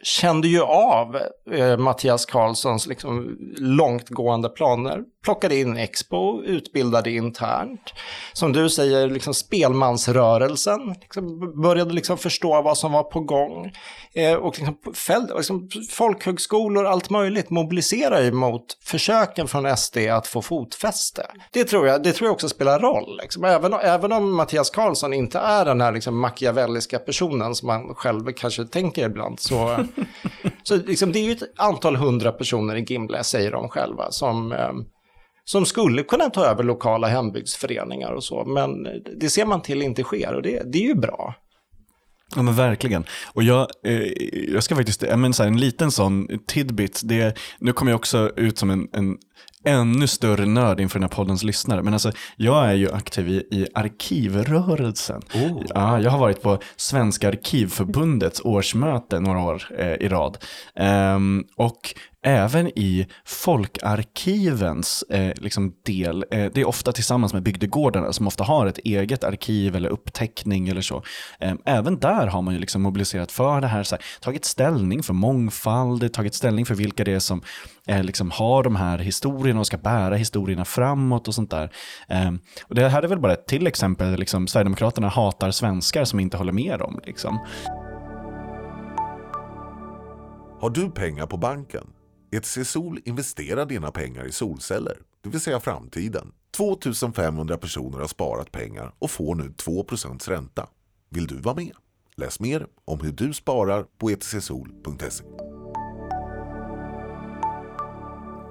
kände 0.03 0.49
ju 0.49 0.63
av 0.63 1.17
eh, 1.53 1.79
Mattias 1.79 2.27
Karlssons 2.27 2.87
liksom, 2.87 3.37
långtgående 3.59 4.49
planer. 4.49 5.01
Plockade 5.25 5.57
in 5.57 5.77
Expo, 5.77 6.43
utbildade 6.43 7.11
internt. 7.11 7.95
Som 8.33 8.53
du 8.53 8.71
säger, 8.71 9.11
liksom, 9.11 9.35
spelmansrörelsen 9.35 10.95
liksom, 11.01 11.53
började 11.63 11.95
liksom 11.95 12.19
förstå 12.19 12.63
vad 12.63 12.79
som 12.79 12.93
var 12.93 13.03
på 13.03 13.21
gång. 13.21 13.73
Eh, 14.15 14.35
och 14.35 14.59
liksom, 14.59 14.95
fäll, 14.95 15.27
liksom, 15.37 15.69
folkhögskolor, 15.91 16.87
allt 16.87 17.11
möjligt 17.11 17.51
mobiliserar 17.51 18.21
ju 18.23 18.33
mot 18.33 18.79
försöken 18.85 19.49
från 19.49 19.77
SD 19.77 19.97
att 19.97 20.27
få 20.27 20.43
fotfäste. 20.43 21.27
Det 21.53 21.65
tror 21.65 21.87
jag, 21.87 22.03
det 22.03 22.13
tror 22.13 22.27
jag 22.27 22.33
också 22.33 22.49
spelar 22.49 22.79
roll. 22.79 23.19
Liksom. 23.23 23.45
Även, 23.45 23.73
även 23.73 24.13
om 24.13 24.37
Mattias 24.37 24.71
Karlsson 24.71 25.13
inte 25.13 25.39
är 25.39 25.65
den 25.65 25.81
här 25.81 25.93
liksom, 25.93 26.19
machiavelliska 26.19 26.99
personen 26.99 27.55
som 27.55 27.67
man 27.67 27.95
själv 27.95 28.33
kanske 28.33 28.65
tänker 28.65 29.07
ibland 29.07 29.41
så 29.41 29.85
så 30.63 30.77
liksom, 30.77 31.13
det 31.13 31.19
är 31.19 31.25
ju 31.25 31.33
ett 31.33 31.53
antal 31.57 31.97
hundra 31.97 32.33
personer 32.33 32.77
i 32.77 32.85
Gimle, 32.85 33.25
säger 33.25 33.51
de 33.53 33.69
själva, 33.69 34.11
som, 34.11 34.53
eh, 34.53 34.73
som 35.51 35.67
skulle 35.67 36.03
kunna 36.03 36.31
ta 36.31 36.45
över 36.45 36.65
lokala 36.65 37.09
hembygdsföreningar 37.09 38.13
och 38.13 38.25
så. 38.25 38.45
Men 38.45 38.87
det 39.21 39.31
ser 39.31 39.47
man 39.47 39.63
till 39.63 39.83
inte 39.83 40.03
sker 40.03 40.35
och 40.35 40.43
det, 40.43 40.63
det 40.73 40.79
är 40.79 40.87
ju 40.87 40.95
bra. 40.95 41.35
Ja 42.37 42.43
men 42.43 42.55
verkligen. 42.55 43.05
Och 43.33 43.43
jag, 43.43 43.69
eh, 43.85 44.03
jag 44.53 44.63
ska 44.63 44.77
faktiskt, 44.77 45.03
jag 45.03 45.19
men, 45.19 45.33
så 45.33 45.43
här, 45.43 45.51
en 45.51 45.61
liten 45.61 45.91
sån 45.91 46.29
tidbit, 46.47 47.01
det, 47.05 47.39
nu 47.59 47.73
kommer 47.73 47.93
jag 47.93 47.99
också 47.99 48.33
ut 48.37 48.59
som 48.59 48.71
en, 48.71 48.89
en 48.93 49.19
ännu 49.65 50.07
större 50.07 50.47
nörd 50.47 50.81
inför 50.81 50.99
den 50.99 51.09
här 51.09 51.17
poddens 51.17 51.43
lyssnare. 51.43 51.83
Men 51.83 51.93
alltså, 51.93 52.13
jag 52.37 52.69
är 52.69 52.75
ju 52.75 52.93
aktiv 52.93 53.29
i, 53.29 53.47
i 53.51 53.67
arkivrörelsen. 53.75 55.23
Oh. 55.35 55.63
Ja, 55.69 56.01
jag 56.01 56.11
har 56.11 56.19
varit 56.19 56.43
på 56.43 56.59
Svenska 56.77 57.29
Arkivförbundets 57.29 58.41
årsmöte 58.41 59.21
några 59.21 59.41
år 59.41 59.69
eh, 59.79 59.95
i 59.95 60.09
rad. 60.09 60.39
Um, 61.15 61.45
och 61.57 61.95
även 62.23 62.79
i 62.79 63.07
folkarkivens 63.25 65.05
eh, 65.11 65.33
liksom 65.37 65.75
del, 65.85 66.25
eh, 66.31 66.51
det 66.55 66.61
är 66.61 66.69
ofta 66.69 66.93
tillsammans 66.93 67.33
med 67.33 67.43
bygdegårdarna 67.43 68.13
som 68.13 68.27
ofta 68.27 68.45
har 68.45 68.67
ett 68.67 68.79
eget 68.79 69.25
arkiv 69.25 69.77
eller 69.77 69.89
uppteckning 69.89 70.69
eller 70.69 70.81
så. 70.81 71.03
Eh, 71.41 71.55
även 71.65 71.99
där 71.99 72.27
har 72.27 72.43
man 72.43 72.55
ju 72.55 72.61
liksom 72.61 72.83
mobiliserat 72.83 73.33
för 73.33 73.61
det 73.61 73.67
här, 73.67 73.83
så 73.83 73.95
här, 73.95 74.05
tagit 74.21 74.45
ställning 74.45 75.03
för 75.03 75.15
mångfald, 75.15 76.13
tagit 76.13 76.35
ställning 76.35 76.67
för 76.67 76.75
vilka 76.75 77.05
det 77.05 77.13
är 77.13 77.19
som 77.19 77.43
eh, 77.87 78.03
liksom 78.03 78.31
har 78.31 78.63
de 78.63 78.77
här 78.77 78.99
historierna 78.99 79.61
och 79.61 79.67
ska 79.67 79.77
bära 79.77 80.15
historierna 80.15 80.65
framåt 80.65 81.29
och 81.29 81.35
sånt 81.35 81.51
där. 81.51 81.71
Eh, 82.09 82.31
och 82.65 82.75
det 82.75 82.89
här 82.89 83.03
är 83.03 83.09
väl 83.09 83.21
bara 83.21 83.33
ett 83.33 83.47
till 83.47 83.67
exempel, 83.67 84.19
liksom, 84.19 84.47
Sverigedemokraterna 84.47 85.09
hatar 85.09 85.51
svenskar 85.51 86.05
som 86.05 86.21
inte 86.21 86.37
håller 86.37 86.53
med 86.53 86.79
dem. 86.79 87.01
Liksom. 87.07 87.39
Har 90.61 90.71
du 90.71 90.91
pengar 90.91 91.27
på 91.27 91.37
banken? 91.37 91.87
ETC 92.33 92.69
Sol 92.69 93.01
investerar 93.05 93.67
dina 93.67 93.91
pengar 93.91 94.27
i 94.27 94.33
solceller, 94.33 94.97
det 95.23 95.29
vill 95.29 95.41
säga 95.41 95.61
framtiden. 95.61 96.33
2500 96.57 97.57
personer 97.57 97.99
har 97.99 98.07
sparat 98.07 98.53
pengar 98.53 98.93
och 98.99 99.11
får 99.11 99.35
nu 99.35 99.49
2% 99.49 100.29
ränta. 100.29 100.69
Vill 101.11 101.27
du 101.27 101.39
vara 101.39 101.55
med? 101.55 101.73
Läs 102.17 102.41
mer 102.41 102.67
om 102.85 103.01
hur 103.01 103.13
du 103.13 103.33
sparar 103.33 103.87
på 103.99 104.11
etcsol.se. 104.11 105.25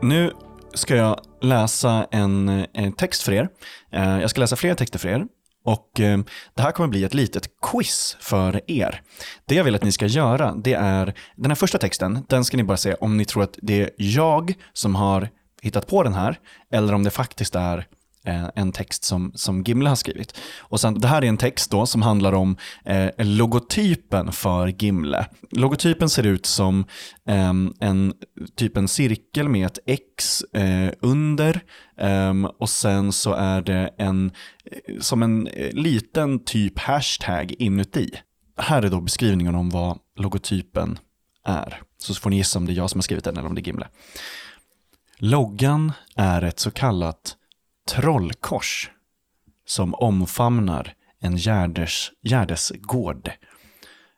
Nu 0.02 0.34
ska 0.74 0.96
jag 0.96 1.22
läsa 1.42 2.08
en, 2.12 2.50
eh, 2.50 2.66
en 2.74 2.94
text 2.94 3.22
för 3.22 3.32
er. 3.32 3.50
Eh, 3.92 4.20
jag 4.22 4.30
ska 4.30 4.42
läsa 4.42 4.56
flera 4.56 4.76
texter 4.76 5.00
för 5.00 5.10
er 5.10 5.28
och 5.70 6.00
eh, 6.00 6.20
det 6.54 6.62
här 6.62 6.72
kommer 6.72 6.90
bli 6.90 7.04
ett 7.04 7.14
litet 7.14 7.50
quiz 7.62 8.18
för 8.20 8.62
er. 8.68 9.02
Det 9.46 9.56
jag 9.56 9.64
vill 9.64 9.76
att 9.76 9.84
ni 9.84 9.92
ska 9.92 10.06
göra, 10.06 10.56
det 10.56 10.74
är, 10.74 11.14
den 11.36 11.52
här 11.52 11.56
första 11.56 11.78
texten, 11.78 12.26
den 12.30 12.46
ska 12.46 12.58
ni 12.58 12.64
bara 12.64 12.78
säga 12.78 12.96
om 13.00 13.18
ni 13.18 13.26
tror 13.26 13.44
att 13.44 13.60
det 13.62 13.82
är 13.82 13.90
jag 13.98 14.54
som 14.74 14.96
har 14.96 15.30
hittat 15.62 15.88
på 15.88 16.04
den 16.04 16.14
här, 16.14 16.40
eller 16.72 16.94
om 16.94 17.04
det 17.04 17.10
faktiskt 17.10 17.56
är 17.56 17.88
Eh, 18.26 18.50
en 18.56 18.72
text 18.72 19.04
som, 19.04 19.32
som 19.36 19.64
Gimle 19.64 19.90
har 19.90 19.96
skrivit. 19.96 20.38
Och 20.60 20.80
sen, 20.80 21.00
det 21.00 21.08
här 21.08 21.22
är 21.22 21.28
en 21.28 21.38
text 21.38 21.72
då 21.72 21.86
som 21.86 22.02
handlar 22.02 22.34
om 22.34 22.58
eh, 22.86 23.10
logotypen 23.18 24.32
för 24.32 24.68
Gimle. 24.68 25.26
Logotypen 25.52 26.10
ser 26.10 26.26
ut 26.26 26.46
som 26.46 26.86
eh, 27.28 27.54
en 27.80 28.14
typ 28.56 28.78
en 28.78 28.88
cirkel 28.88 29.50
med 29.50 29.66
ett 29.66 29.80
X 29.86 30.42
eh, 30.42 30.92
under 31.00 31.62
eh, 31.98 32.34
och 32.60 32.70
sen 32.70 33.12
så 33.12 33.34
är 33.34 33.62
det 33.62 33.90
en, 33.98 34.32
eh, 34.66 35.00
som 35.00 35.24
en 35.24 35.44
liten 35.72 36.46
typ 36.46 36.80
hashtag 36.80 37.56
inuti. 37.60 38.12
Här 38.58 38.82
är 38.82 38.90
då 38.90 39.02
beskrivningen 39.02 39.56
om 39.56 39.70
vad 39.70 39.98
logotypen 40.16 41.00
är. 41.46 41.82
Så 41.98 42.14
får 42.14 42.30
ni 42.30 42.36
gissa 42.36 42.60
om 42.60 42.66
det 42.66 42.74
är 42.74 42.76
jag 42.76 42.90
som 42.90 42.98
har 42.98 43.04
skrivit 43.04 43.24
den 43.24 43.38
eller 43.38 43.50
om 43.50 43.56
det 43.56 43.62
är 43.62 43.66
Gimle. 43.66 43.88
Loggan 45.18 45.92
är 46.16 46.42
ett 46.42 46.60
så 46.60 46.72
kallat 46.72 47.36
trollkors 47.90 48.90
som 49.66 49.96
omfamnar 49.96 50.94
en 51.22 51.38
gärdesgård. 52.22 53.32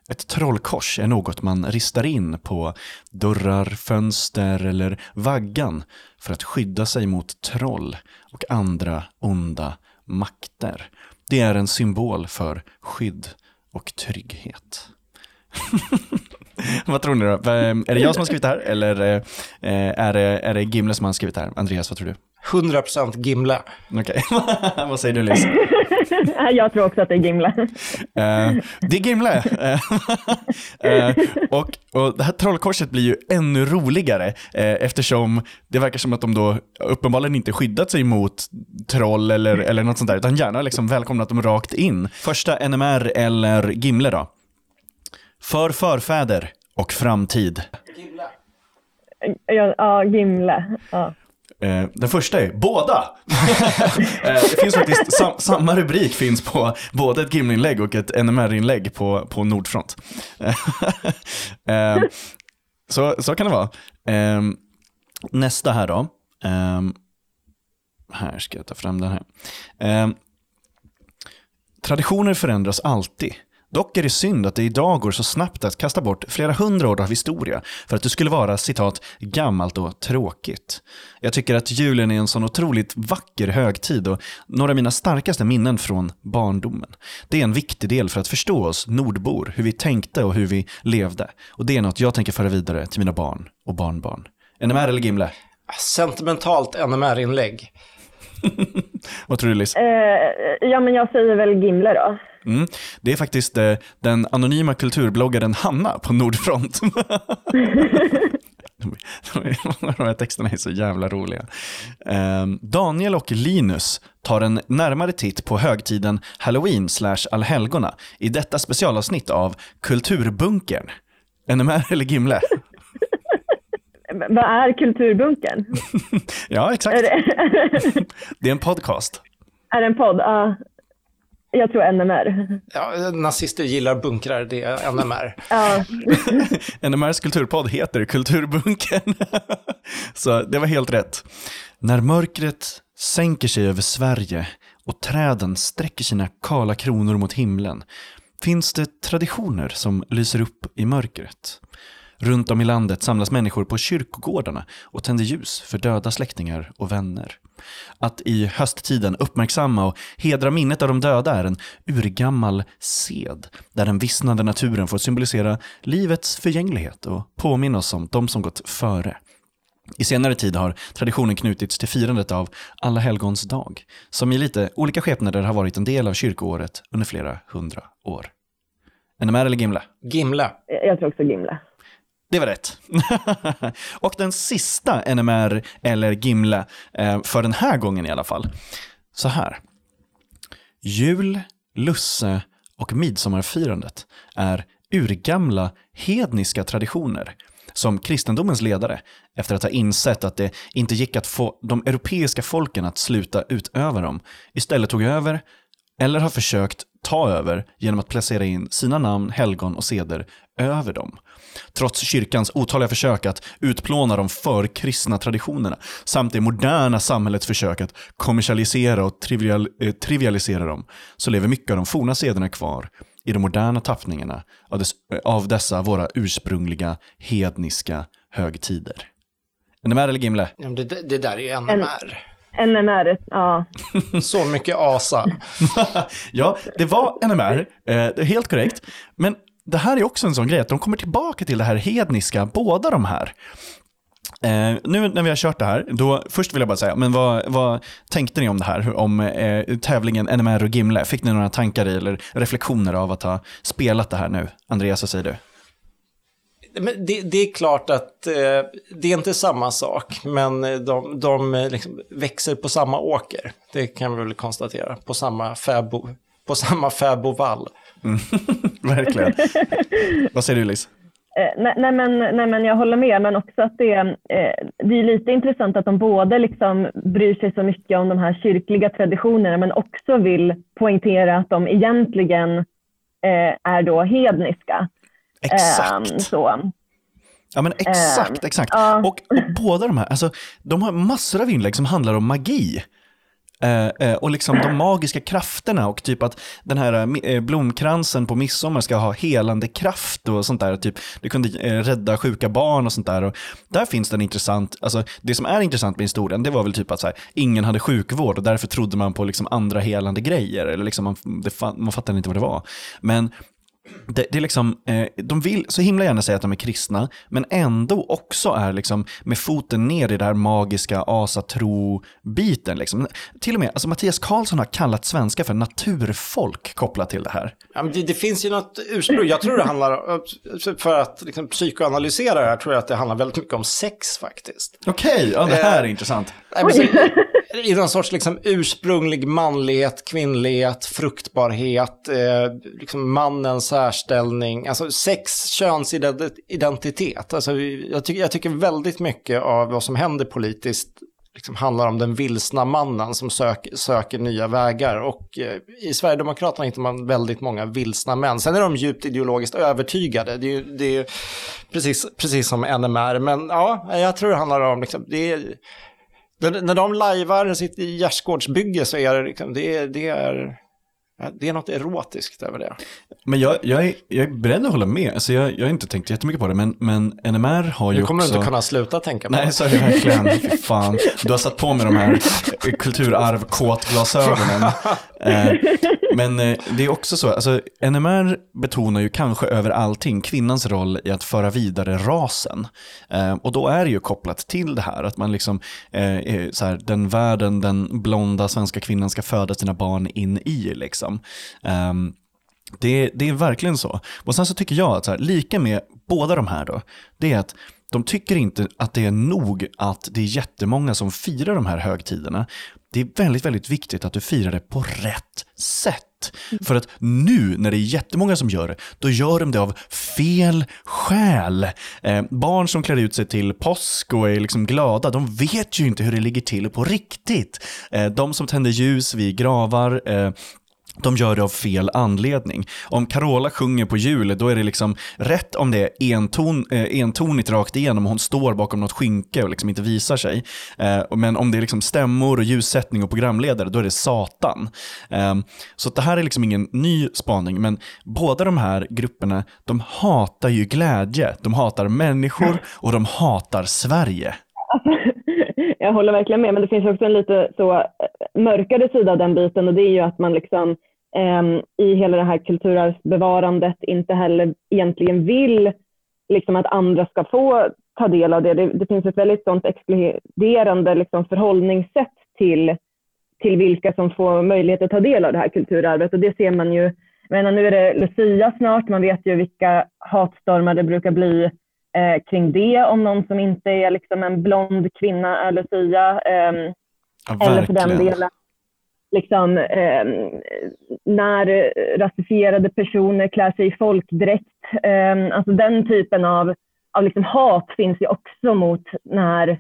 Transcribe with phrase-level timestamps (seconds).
[0.10, 2.74] Ett trollkors är något man ristar in på
[3.12, 5.84] dörrar, fönster eller vaggan
[6.20, 7.98] för att skydda sig mot troll
[8.34, 10.90] och andra onda makter.
[11.30, 13.28] Det är en symbol för skydd
[13.74, 14.90] och trygghet.
[16.86, 17.32] vad tror ni då?
[17.32, 19.22] Är det jag som har skrivit det här eller eh,
[19.72, 21.54] eh, är det, är det Gimle som har skrivit det här?
[21.56, 22.16] Andreas, vad tror du?
[22.46, 23.62] 100% Gimle.
[23.92, 24.24] Okej,
[24.76, 25.46] vad säger du Liz?
[26.52, 27.54] Jag tror också att det är Gimle.
[28.16, 29.44] Eh, det är Gimle.
[30.84, 31.16] Eh,
[31.52, 36.22] och, och det här trollkorset blir ju ännu roligare eh, eftersom det verkar som att
[36.22, 38.46] de då uppenbarligen inte skyddat sig mot
[38.88, 42.08] troll eller, eller något sånt där, utan gärna liksom välkomnat dem rakt in.
[42.14, 44.32] Första NMR eller Gimle då?
[45.42, 47.62] För förfäder och framtid.
[49.46, 50.78] Ja, ja Gimle.
[50.92, 51.14] Ja.
[51.62, 53.16] Eh, den första är båda.
[54.24, 58.94] Eh, det finns faktiskt sam samma rubrik finns på både ett Gimle-inlägg och ett NMR-inlägg
[58.94, 59.96] på, på Nordfront.
[61.68, 61.98] Eh,
[62.90, 63.70] så, så kan det vara.
[65.32, 66.08] Nästa här då.
[68.14, 70.14] Här ska jag ta fram den här.
[71.84, 73.34] Traditioner förändras alltid.
[73.74, 76.90] Dock är det synd att det idag går så snabbt att kasta bort flera hundra
[76.90, 80.82] år av historia för att det skulle vara citat gammalt och tråkigt.
[81.20, 85.44] Jag tycker att julen är en sån otroligt vacker högtid och några av mina starkaste
[85.44, 86.90] minnen från barndomen.
[87.30, 90.46] Det är en viktig del för att förstå oss nordbor, hur vi tänkte och hur
[90.46, 91.32] vi levde.
[91.50, 94.28] Och det är något jag tänker föra vidare till mina barn och barnbarn.
[94.62, 95.32] NMR eller Gimle?
[95.80, 97.72] Sentimentalt NMR-inlägg.
[99.28, 99.76] Vad tror du Liz?
[99.76, 99.84] Eh,
[100.62, 102.18] ja, men jag säger väl Gimle då.
[102.46, 102.68] Mm.
[103.02, 106.80] Det är faktiskt eh, den anonyma kulturbloggaren Hanna på Nordfront.
[109.80, 111.46] De här texterna är så jävla roliga.
[112.06, 118.60] Eh, Daniel och Linus tar en närmare titt på högtiden Halloween slash allhelgona i detta
[118.60, 120.90] specialavsnitt av Kulturbunkern.
[121.48, 122.42] NMR eller Gimle?
[124.30, 125.66] Vad är Kulturbunkern?
[126.50, 126.98] ja, exakt.
[126.98, 128.06] Är det...
[128.40, 129.22] det är en podcast.
[129.76, 130.16] Är det en podd?
[130.20, 130.56] Ja.
[131.54, 132.60] Jag tror NMR.
[132.74, 135.36] Ja, nazister gillar bunkrar, det är NMR.
[135.50, 135.86] ja.
[136.90, 139.14] NMRs kulturpodd heter Kulturbunkern.
[140.14, 141.24] Så det var helt rätt.
[141.80, 144.48] När mörkret sänker sig över Sverige
[144.86, 147.84] och träden sträcker sina kala kronor mot himlen
[148.44, 151.62] finns det traditioner som lyser upp i mörkret.
[152.22, 156.92] Runt om i landet samlas människor på kyrkogårdarna och tänder ljus för döda släktingar och
[156.92, 157.36] vänner.
[158.00, 161.58] Att i hösttiden uppmärksamma och hedra minnet av de döda är en
[161.88, 168.28] urgammal sed, där den vissnande naturen får symbolisera livets förgänglighet och påminna oss om de
[168.28, 169.18] som gått före.
[169.98, 172.50] I senare tid har traditionen knutits till firandet av
[172.82, 177.06] Alla helgons dag, som i lite olika skepnader har varit en del av kyrkoåret under
[177.06, 178.26] flera hundra år.
[179.24, 179.82] NMR eller Gimle?
[180.02, 180.52] Gimle.
[180.68, 181.60] Jag tror också Gimle.
[182.32, 182.78] Det var rätt.
[184.00, 188.50] och den sista NMR, eller Gimle, eh, för den här gången i alla fall.
[189.16, 189.60] Så här.
[190.82, 191.40] Jul,
[191.76, 192.42] lusse
[192.78, 197.36] och midsommarfirandet är urgamla hedniska traditioner
[197.74, 199.02] som kristendomens ledare,
[199.36, 203.44] efter att ha insett att det inte gick att få de europeiska folken att sluta
[203.50, 204.20] utöva dem,
[204.54, 205.42] istället tog över
[206.02, 210.26] eller har försökt ta över genom att placera in sina namn, helgon och seder
[210.60, 211.18] över dem.
[211.74, 217.94] Trots kyrkans otaliga försök att utplåna de förkristna traditionerna samt det moderna samhällets försök att
[218.18, 220.86] kommersialisera och trivial, eh, trivialisera dem
[221.18, 222.90] så lever mycket av de forna sederna kvar
[223.26, 229.08] i de moderna tappningarna av, dess, eh, av dessa våra ursprungliga hedniska högtider.
[229.88, 230.50] NMR eller Gimle?
[230.58, 232.31] Det, det där är ju NMR.
[232.60, 233.66] NMR, ja.
[234.22, 235.26] Så mycket ASA.
[236.32, 238.82] ja, det var NMR, eh, helt korrekt.
[239.16, 239.36] Men
[239.66, 242.46] det här är också en sån grej, att de kommer tillbaka till det här hedniska,
[242.46, 243.34] båda de här.
[244.44, 247.12] Eh, nu när vi har kört det här, då, först vill jag bara säga, men
[247.12, 248.96] vad, vad tänkte ni om det här?
[248.96, 251.06] Om eh, tävlingen NMR och Gimle?
[251.06, 254.48] Fick ni några tankar i eller reflektioner av att ha spelat det här nu?
[254.68, 255.36] Andreas, vad säger du?
[256.74, 258.34] Men det, det, är klart att eh,
[259.02, 263.52] det är inte samma sak, men de, de liksom växer på samma åker.
[263.74, 266.08] Det kan vi väl konstatera, på samma fäbo,
[266.48, 267.68] på samma fäbovall.
[268.04, 268.18] Mm.
[268.96, 269.34] Verkligen.
[270.34, 270.90] Vad säger du, Liz?
[271.38, 273.94] Eh, nej, nej, men, nej, men jag håller med, men också att det,
[274.30, 278.18] eh, det är lite intressant att de både liksom bryr sig så mycket om de
[278.18, 282.58] här kyrkliga traditionerna, men också vill poängtera att de egentligen
[283.22, 284.90] eh, är då hedniska.
[285.42, 286.12] Exakt.
[286.12, 286.72] Eh, så.
[287.54, 288.72] Ja men exakt, exakt.
[288.74, 288.98] ja.
[288.98, 290.32] Och, och båda de här, alltså,
[290.64, 292.84] de har massor av inlägg som handlar om magi.
[293.64, 298.36] Eh, eh, och liksom de magiska krafterna och typ att den här eh, blomkransen på
[298.36, 300.78] midsommar ska ha helande kraft och sånt där.
[300.78, 301.50] Typ, det kunde
[301.84, 303.22] rädda sjuka barn och sånt där.
[303.22, 306.64] Och där finns det en intressant, alltså det som är intressant med historien, det var
[306.64, 309.80] väl typ att så här, ingen hade sjukvård och därför trodde man på liksom andra
[309.80, 310.66] helande grejer.
[310.66, 312.62] Eller liksom man, det, man fattade inte vad det var.
[313.02, 313.32] Men
[314.08, 317.10] det, det, är liksom, eh, de vill så himla gärna säga att de är kristna,
[317.30, 322.78] men ändå också är liksom med foten ner i det här magiska asatro-biten.
[322.78, 323.08] Liksom.
[323.40, 327.56] Till och med, alltså Mattias Karlsson har kallat svenska för naturfolk kopplat till det här.
[327.74, 330.22] Ja, men det, det finns ju något ursprung, jag tror det handlar,
[330.78, 334.18] för att liksom psykoanalysera det här, tror jag att det handlar väldigt mycket om sex
[334.18, 334.78] faktiskt.
[334.86, 336.34] Okej, okay, ja, det här är eh, intressant.
[336.56, 336.64] Nej,
[337.54, 347.34] i någon sorts liksom ursprunglig manlighet, kvinnlighet, fruktbarhet, eh, liksom mannens särställning, alltså sex, könsidentitet.
[347.34, 350.90] Alltså, jag, ty jag tycker väldigt mycket av vad som händer politiskt
[351.34, 355.02] liksom handlar om den vilsna mannen som sök, söker nya vägar.
[355.02, 358.40] Och eh, i Sverigedemokraterna hittar man väldigt många vilsna män.
[358.40, 360.38] Sen är de djupt ideologiskt övertygade.
[360.38, 361.06] Det är, det är
[361.72, 363.20] precis, precis som NMR.
[363.20, 365.56] Men ja, jag tror det handlar om, liksom, det är,
[366.50, 370.58] när de lajvar sitt gärdsgårdsbygge så är det, liksom, det, det är
[371.34, 372.76] det är något erotiskt över det.
[373.26, 375.14] Men jag, jag, är, jag är beredd att hålla med.
[375.14, 378.06] Alltså jag, jag har inte tänkt jättemycket på det, men, men NMR har ju Nu
[378.06, 378.34] kommer också...
[378.34, 379.52] du inte kunna sluta tänka på Nej, det.
[379.52, 380.30] så är det verkligen.
[380.40, 380.98] Fy fan.
[381.24, 382.20] Du har satt på mig de här
[382.80, 384.64] kulturarv-kåtglasögonen.
[385.22, 385.54] eh,
[386.16, 391.00] men eh, det är också så, alltså NMR betonar ju kanske över allting kvinnans roll
[391.06, 392.68] i att föra vidare rasen.
[393.10, 395.60] Eh, och då är det ju kopplat till det här, att man liksom,
[395.92, 400.74] eh, så här, den världen den blonda svenska kvinnan ska föda sina barn in i
[400.76, 401.20] liksom.
[401.90, 402.14] Um,
[402.80, 404.00] det, det, är verkligen så.
[404.18, 406.82] Och sen så tycker jag att så här, lika med båda de här då,
[407.18, 407.56] det är att
[407.92, 411.78] de tycker inte att det är nog att det är jättemånga som firar de här
[411.78, 412.46] högtiderna.
[412.94, 416.32] Det är väldigt, väldigt viktigt att du firar det på rätt sätt.
[416.62, 419.74] För att nu när det är jättemånga som gör det, då gör de det av
[420.18, 421.68] fel skäl.
[422.04, 425.88] Eh, barn som klär ut sig till påsk och är liksom glada, de vet ju
[425.88, 427.60] inte hur det ligger till på riktigt.
[427.92, 430.32] Eh, de som tänder ljus vid gravar, eh,
[430.98, 432.68] de gör det av fel anledning.
[432.90, 437.02] Om Carola sjunger på jul, då är det liksom rätt om det är enton, eh,
[437.02, 440.44] entonigt rakt igenom och hon står bakom något skynke och liksom inte visar sig.
[440.78, 444.70] Eh, men om det är liksom stämmor och ljussättning och programledare, då är det Satan.
[445.10, 445.36] Eh,
[445.76, 450.50] så det här är liksom ingen ny spaning, men båda de här grupperna, de hatar
[450.50, 451.36] ju glädje.
[451.42, 454.36] De hatar människor och de hatar Sverige.
[455.80, 457.86] Jag håller verkligen med, men det finns också en lite så eh,
[458.34, 460.76] mörkare sida av den biten och det är ju att man liksom
[461.16, 461.44] eh,
[461.86, 465.72] i hela det här kulturarvsbevarandet inte heller egentligen vill
[466.30, 468.54] liksom att andra ska få ta del av det.
[468.54, 472.76] Det, det finns ett väldigt sånt exkluderande liksom förhållningssätt till,
[473.42, 476.52] till vilka som får möjlighet att ta del av det här kulturarvet och det ser
[476.52, 480.84] man ju Jag menar nu är det Lucia snart, man vet ju vilka hatstormar det
[480.84, 481.52] brukar bli
[481.94, 486.22] eh, kring det om någon som inte är liksom en blond kvinna är Lucia.
[486.26, 486.74] Eh,
[487.30, 488.30] ja, eller för den delen
[489.12, 490.06] liksom, eh,
[491.06, 494.46] när rasifierade personer klär sig i folkdräkt.
[494.84, 496.54] Eh, alltså den typen av,
[496.92, 499.60] av liksom hat finns ju också mot när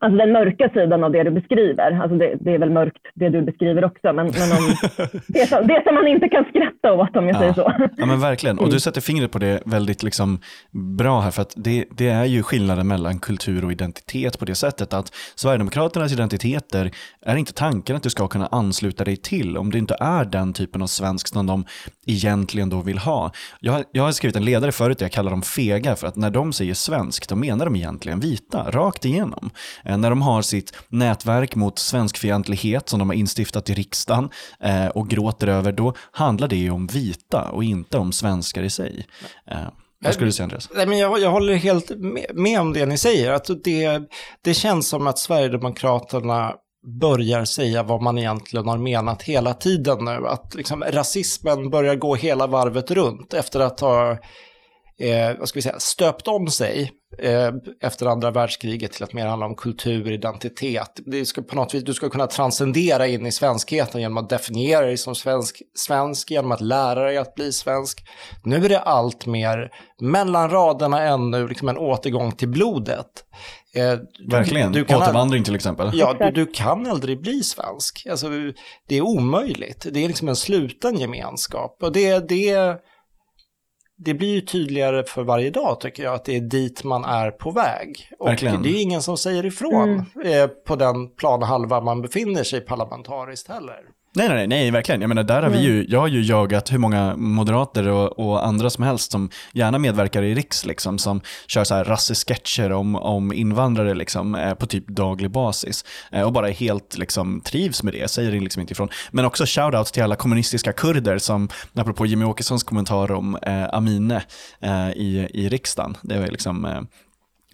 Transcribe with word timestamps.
Alltså 0.00 0.18
den 0.18 0.32
mörka 0.32 0.68
sidan 0.68 1.04
av 1.04 1.12
det 1.12 1.22
du 1.22 1.30
beskriver, 1.30 2.00
alltså 2.02 2.16
det, 2.16 2.36
det 2.40 2.54
är 2.54 2.58
väl 2.58 2.70
mörkt 2.70 3.02
det 3.14 3.28
du 3.28 3.42
beskriver 3.42 3.84
också, 3.84 4.12
men, 4.12 4.14
men 4.14 4.26
om, 4.26 4.74
det, 5.28 5.46
som, 5.46 5.66
det 5.66 5.82
som 5.84 5.94
man 5.94 6.08
inte 6.08 6.28
kan 6.28 6.44
skratta 6.44 6.92
åt 6.92 7.16
om 7.16 7.26
jag 7.26 7.34
ja. 7.34 7.38
säger 7.38 7.52
så. 7.52 7.72
Ja 7.96 8.06
men 8.06 8.20
verkligen, 8.20 8.58
och 8.58 8.64
du 8.64 8.70
mm. 8.70 8.80
sätter 8.80 9.00
fingret 9.00 9.30
på 9.30 9.38
det 9.38 9.62
väldigt 9.66 10.02
liksom 10.02 10.40
bra 10.98 11.20
här, 11.20 11.30
för 11.30 11.42
att 11.42 11.52
det, 11.56 11.84
det 11.90 12.08
är 12.08 12.24
ju 12.24 12.42
skillnaden 12.42 12.88
mellan 12.88 13.18
kultur 13.18 13.64
och 13.64 13.72
identitet 13.72 14.38
på 14.38 14.44
det 14.44 14.54
sättet 14.54 14.94
att 14.94 15.14
Sverigedemokraternas 15.34 16.12
identiteter 16.12 16.90
är 17.26 17.36
inte 17.36 17.52
tanken 17.52 17.96
att 17.96 18.02
du 18.02 18.10
ska 18.10 18.28
kunna 18.28 18.46
ansluta 18.46 19.04
dig 19.04 19.16
till 19.16 19.56
om 19.56 19.70
det 19.70 19.78
inte 19.78 19.96
är 20.00 20.24
den 20.24 20.52
typen 20.52 20.82
av 20.82 20.86
svensk 20.86 21.28
som 21.28 21.46
de 21.46 21.64
egentligen 22.06 22.70
då 22.70 22.80
vill 22.80 22.98
ha. 22.98 23.32
Jag, 23.60 23.84
jag 23.92 24.02
har 24.02 24.12
skrivit 24.12 24.36
en 24.36 24.44
ledare 24.44 24.72
förut 24.72 24.98
där 24.98 25.04
jag 25.04 25.12
kallar 25.12 25.30
dem 25.30 25.42
fega, 25.42 25.96
för 25.96 26.06
att 26.06 26.16
när 26.16 26.30
de 26.30 26.52
säger 26.52 26.74
svensk, 26.74 27.28
då 27.28 27.36
menar 27.36 27.64
de 27.64 27.76
egentligen 27.76 28.20
vita, 28.20 28.70
rakt 28.70 29.04
igenom. 29.04 29.50
Eh, 29.88 29.96
när 29.98 30.10
de 30.10 30.22
har 30.22 30.42
sitt 30.42 30.72
nätverk 30.88 31.54
mot 31.54 31.78
svenskfientlighet 31.78 32.88
som 32.88 32.98
de 32.98 33.08
har 33.08 33.16
instiftat 33.16 33.70
i 33.70 33.74
riksdagen 33.74 34.30
eh, 34.60 34.86
och 34.86 35.08
gråter 35.08 35.46
över, 35.46 35.72
då 35.72 35.94
handlar 36.10 36.48
det 36.48 36.56
ju 36.56 36.70
om 36.70 36.86
vita 36.86 37.42
och 37.50 37.64
inte 37.64 37.98
om 37.98 38.12
svenskar 38.12 38.62
i 38.62 38.70
sig. 38.70 39.06
Eh, 39.50 39.56
Vad 40.00 40.14
skulle 40.14 40.28
du 40.28 40.32
säga 40.32 40.44
Andreas? 40.44 40.70
Nej, 40.74 40.86
men 40.86 40.98
jag, 40.98 41.20
jag 41.20 41.30
håller 41.30 41.54
helt 41.54 41.90
med, 41.90 42.26
med 42.34 42.60
om 42.60 42.72
det 42.72 42.86
ni 42.86 42.98
säger. 42.98 43.32
Att 43.32 43.50
det, 43.64 44.00
det 44.44 44.54
känns 44.54 44.88
som 44.88 45.06
att 45.06 45.18
Sverigedemokraterna 45.18 46.54
börjar 47.00 47.44
säga 47.44 47.82
vad 47.82 48.02
man 48.02 48.18
egentligen 48.18 48.68
har 48.68 48.78
menat 48.78 49.22
hela 49.22 49.54
tiden 49.54 50.04
nu. 50.04 50.26
Att 50.28 50.54
liksom, 50.54 50.84
rasismen 50.84 51.70
börjar 51.70 51.94
gå 51.94 52.14
hela 52.14 52.46
varvet 52.46 52.90
runt 52.90 53.34
efter 53.34 53.60
att 53.60 53.80
ha 53.80 54.18
eh, 55.00 55.38
vad 55.38 55.48
ska 55.48 55.58
vi 55.58 55.62
säga, 55.62 55.78
stöpt 55.78 56.28
om 56.28 56.48
sig 56.48 56.92
eh, 57.18 57.50
efter 57.82 58.06
andra 58.06 58.30
världskriget 58.30 58.92
till 58.92 59.04
att 59.04 59.12
mer 59.12 59.26
handla 59.26 59.46
om 59.46 59.54
kultur, 59.54 60.12
identitet. 60.12 61.00
Det 61.06 61.26
ska 61.26 61.42
på 61.42 61.56
något 61.56 61.74
vis, 61.74 61.84
du 61.84 61.94
ska 61.94 62.08
kunna 62.08 62.26
transcendera 62.26 63.06
in 63.06 63.26
i 63.26 63.32
svenskheten 63.32 64.00
genom 64.00 64.16
att 64.16 64.30
definiera 64.30 64.86
dig 64.86 64.96
som 64.96 65.14
svensk, 65.14 65.62
svensk, 65.74 66.30
genom 66.30 66.52
att 66.52 66.60
lära 66.60 67.04
dig 67.04 67.16
att 67.16 67.34
bli 67.34 67.52
svensk. 67.52 68.04
Nu 68.44 68.64
är 68.64 68.68
det 68.68 68.80
allt 68.80 69.26
mer 69.26 69.70
mellan 70.00 70.50
raderna 70.50 71.02
ännu, 71.02 71.48
liksom 71.48 71.68
en 71.68 71.78
återgång 71.78 72.32
till 72.32 72.48
blodet. 72.48 73.24
Eh, 73.74 73.98
Verkligen, 74.30 74.72
du, 74.72 74.78
du 74.78 74.84
kan 74.84 75.02
återvandring 75.02 75.44
till 75.44 75.54
exempel. 75.54 75.90
Ja, 75.94 76.16
du, 76.18 76.30
du, 76.30 76.46
kan 76.46 76.86
aldrig 76.86 77.20
bli 77.20 77.42
svensk. 77.42 78.06
Alltså, 78.10 78.28
det 78.88 78.96
är 78.96 79.00
omöjligt. 79.00 79.86
Det 79.92 80.04
är 80.04 80.08
liksom 80.08 80.28
en 80.28 80.36
sluten 80.36 80.98
gemenskap. 80.98 81.76
Och 81.82 81.92
det, 81.92 82.28
det 82.28 82.78
det 84.00 84.14
blir 84.14 84.34
ju 84.34 84.40
tydligare 84.40 85.04
för 85.04 85.22
varje 85.22 85.50
dag 85.50 85.80
tycker 85.80 86.02
jag 86.02 86.14
att 86.14 86.24
det 86.24 86.36
är 86.36 86.40
dit 86.40 86.84
man 86.84 87.04
är 87.04 87.30
på 87.30 87.50
väg. 87.50 88.10
Och 88.18 88.28
Verkligen. 88.28 88.62
det 88.62 88.68
är 88.68 88.82
ingen 88.82 89.02
som 89.02 89.16
säger 89.16 89.46
ifrån 89.46 90.04
mm. 90.14 90.42
eh, 90.42 90.46
på 90.46 90.76
den 90.76 91.08
planhalva 91.08 91.80
man 91.80 92.02
befinner 92.02 92.42
sig 92.42 92.60
parlamentariskt 92.60 93.48
heller. 93.48 93.80
Nej, 94.14 94.28
nej, 94.28 94.46
nej, 94.46 94.70
verkligen. 94.70 95.00
Jag 95.00 95.08
menar, 95.08 95.22
där 95.22 95.42
har 95.42 95.50
vi 95.50 95.58
ju, 95.58 95.86
jag 95.88 96.00
har 96.00 96.08
ju 96.08 96.22
jagat 96.22 96.72
hur 96.72 96.78
många 96.78 97.16
moderater 97.16 97.88
och, 97.88 98.18
och 98.18 98.46
andra 98.46 98.70
som 98.70 98.84
helst 98.84 99.12
som 99.12 99.30
gärna 99.52 99.78
medverkar 99.78 100.22
i 100.22 100.34
Riks, 100.34 100.66
liksom, 100.66 100.98
som 100.98 101.20
kör 101.46 101.64
så 101.64 101.74
här 101.74 101.84
rassesketcher 101.84 102.72
om, 102.72 102.96
om 102.96 103.32
invandrare 103.32 103.94
liksom, 103.94 104.34
eh, 104.34 104.54
på 104.54 104.66
typ 104.66 104.86
daglig 104.86 105.30
basis. 105.30 105.84
Eh, 106.12 106.22
och 106.22 106.32
bara 106.32 106.48
helt 106.48 106.98
liksom, 106.98 107.40
trivs 107.40 107.82
med 107.82 107.92
det, 107.92 108.10
säger 108.10 108.32
det 108.32 108.40
liksom 108.40 108.60
inte 108.60 108.72
ifrån. 108.72 108.88
Men 109.10 109.24
också 109.24 109.44
shoutouts 109.46 109.92
till 109.92 110.02
alla 110.02 110.16
kommunistiska 110.16 110.72
kurder 110.72 111.18
som, 111.18 111.48
apropå 111.74 112.06
Jimmy 112.06 112.24
Åkessons 112.24 112.62
kommentar 112.62 113.12
om 113.12 113.38
eh, 113.42 113.74
Amine 113.74 114.22
eh, 114.60 114.90
i, 114.90 115.28
i 115.34 115.48
riksdagen, 115.48 115.96
det 116.02 116.18
var 116.18 116.26
liksom 116.26 116.64
eh, 116.64 116.80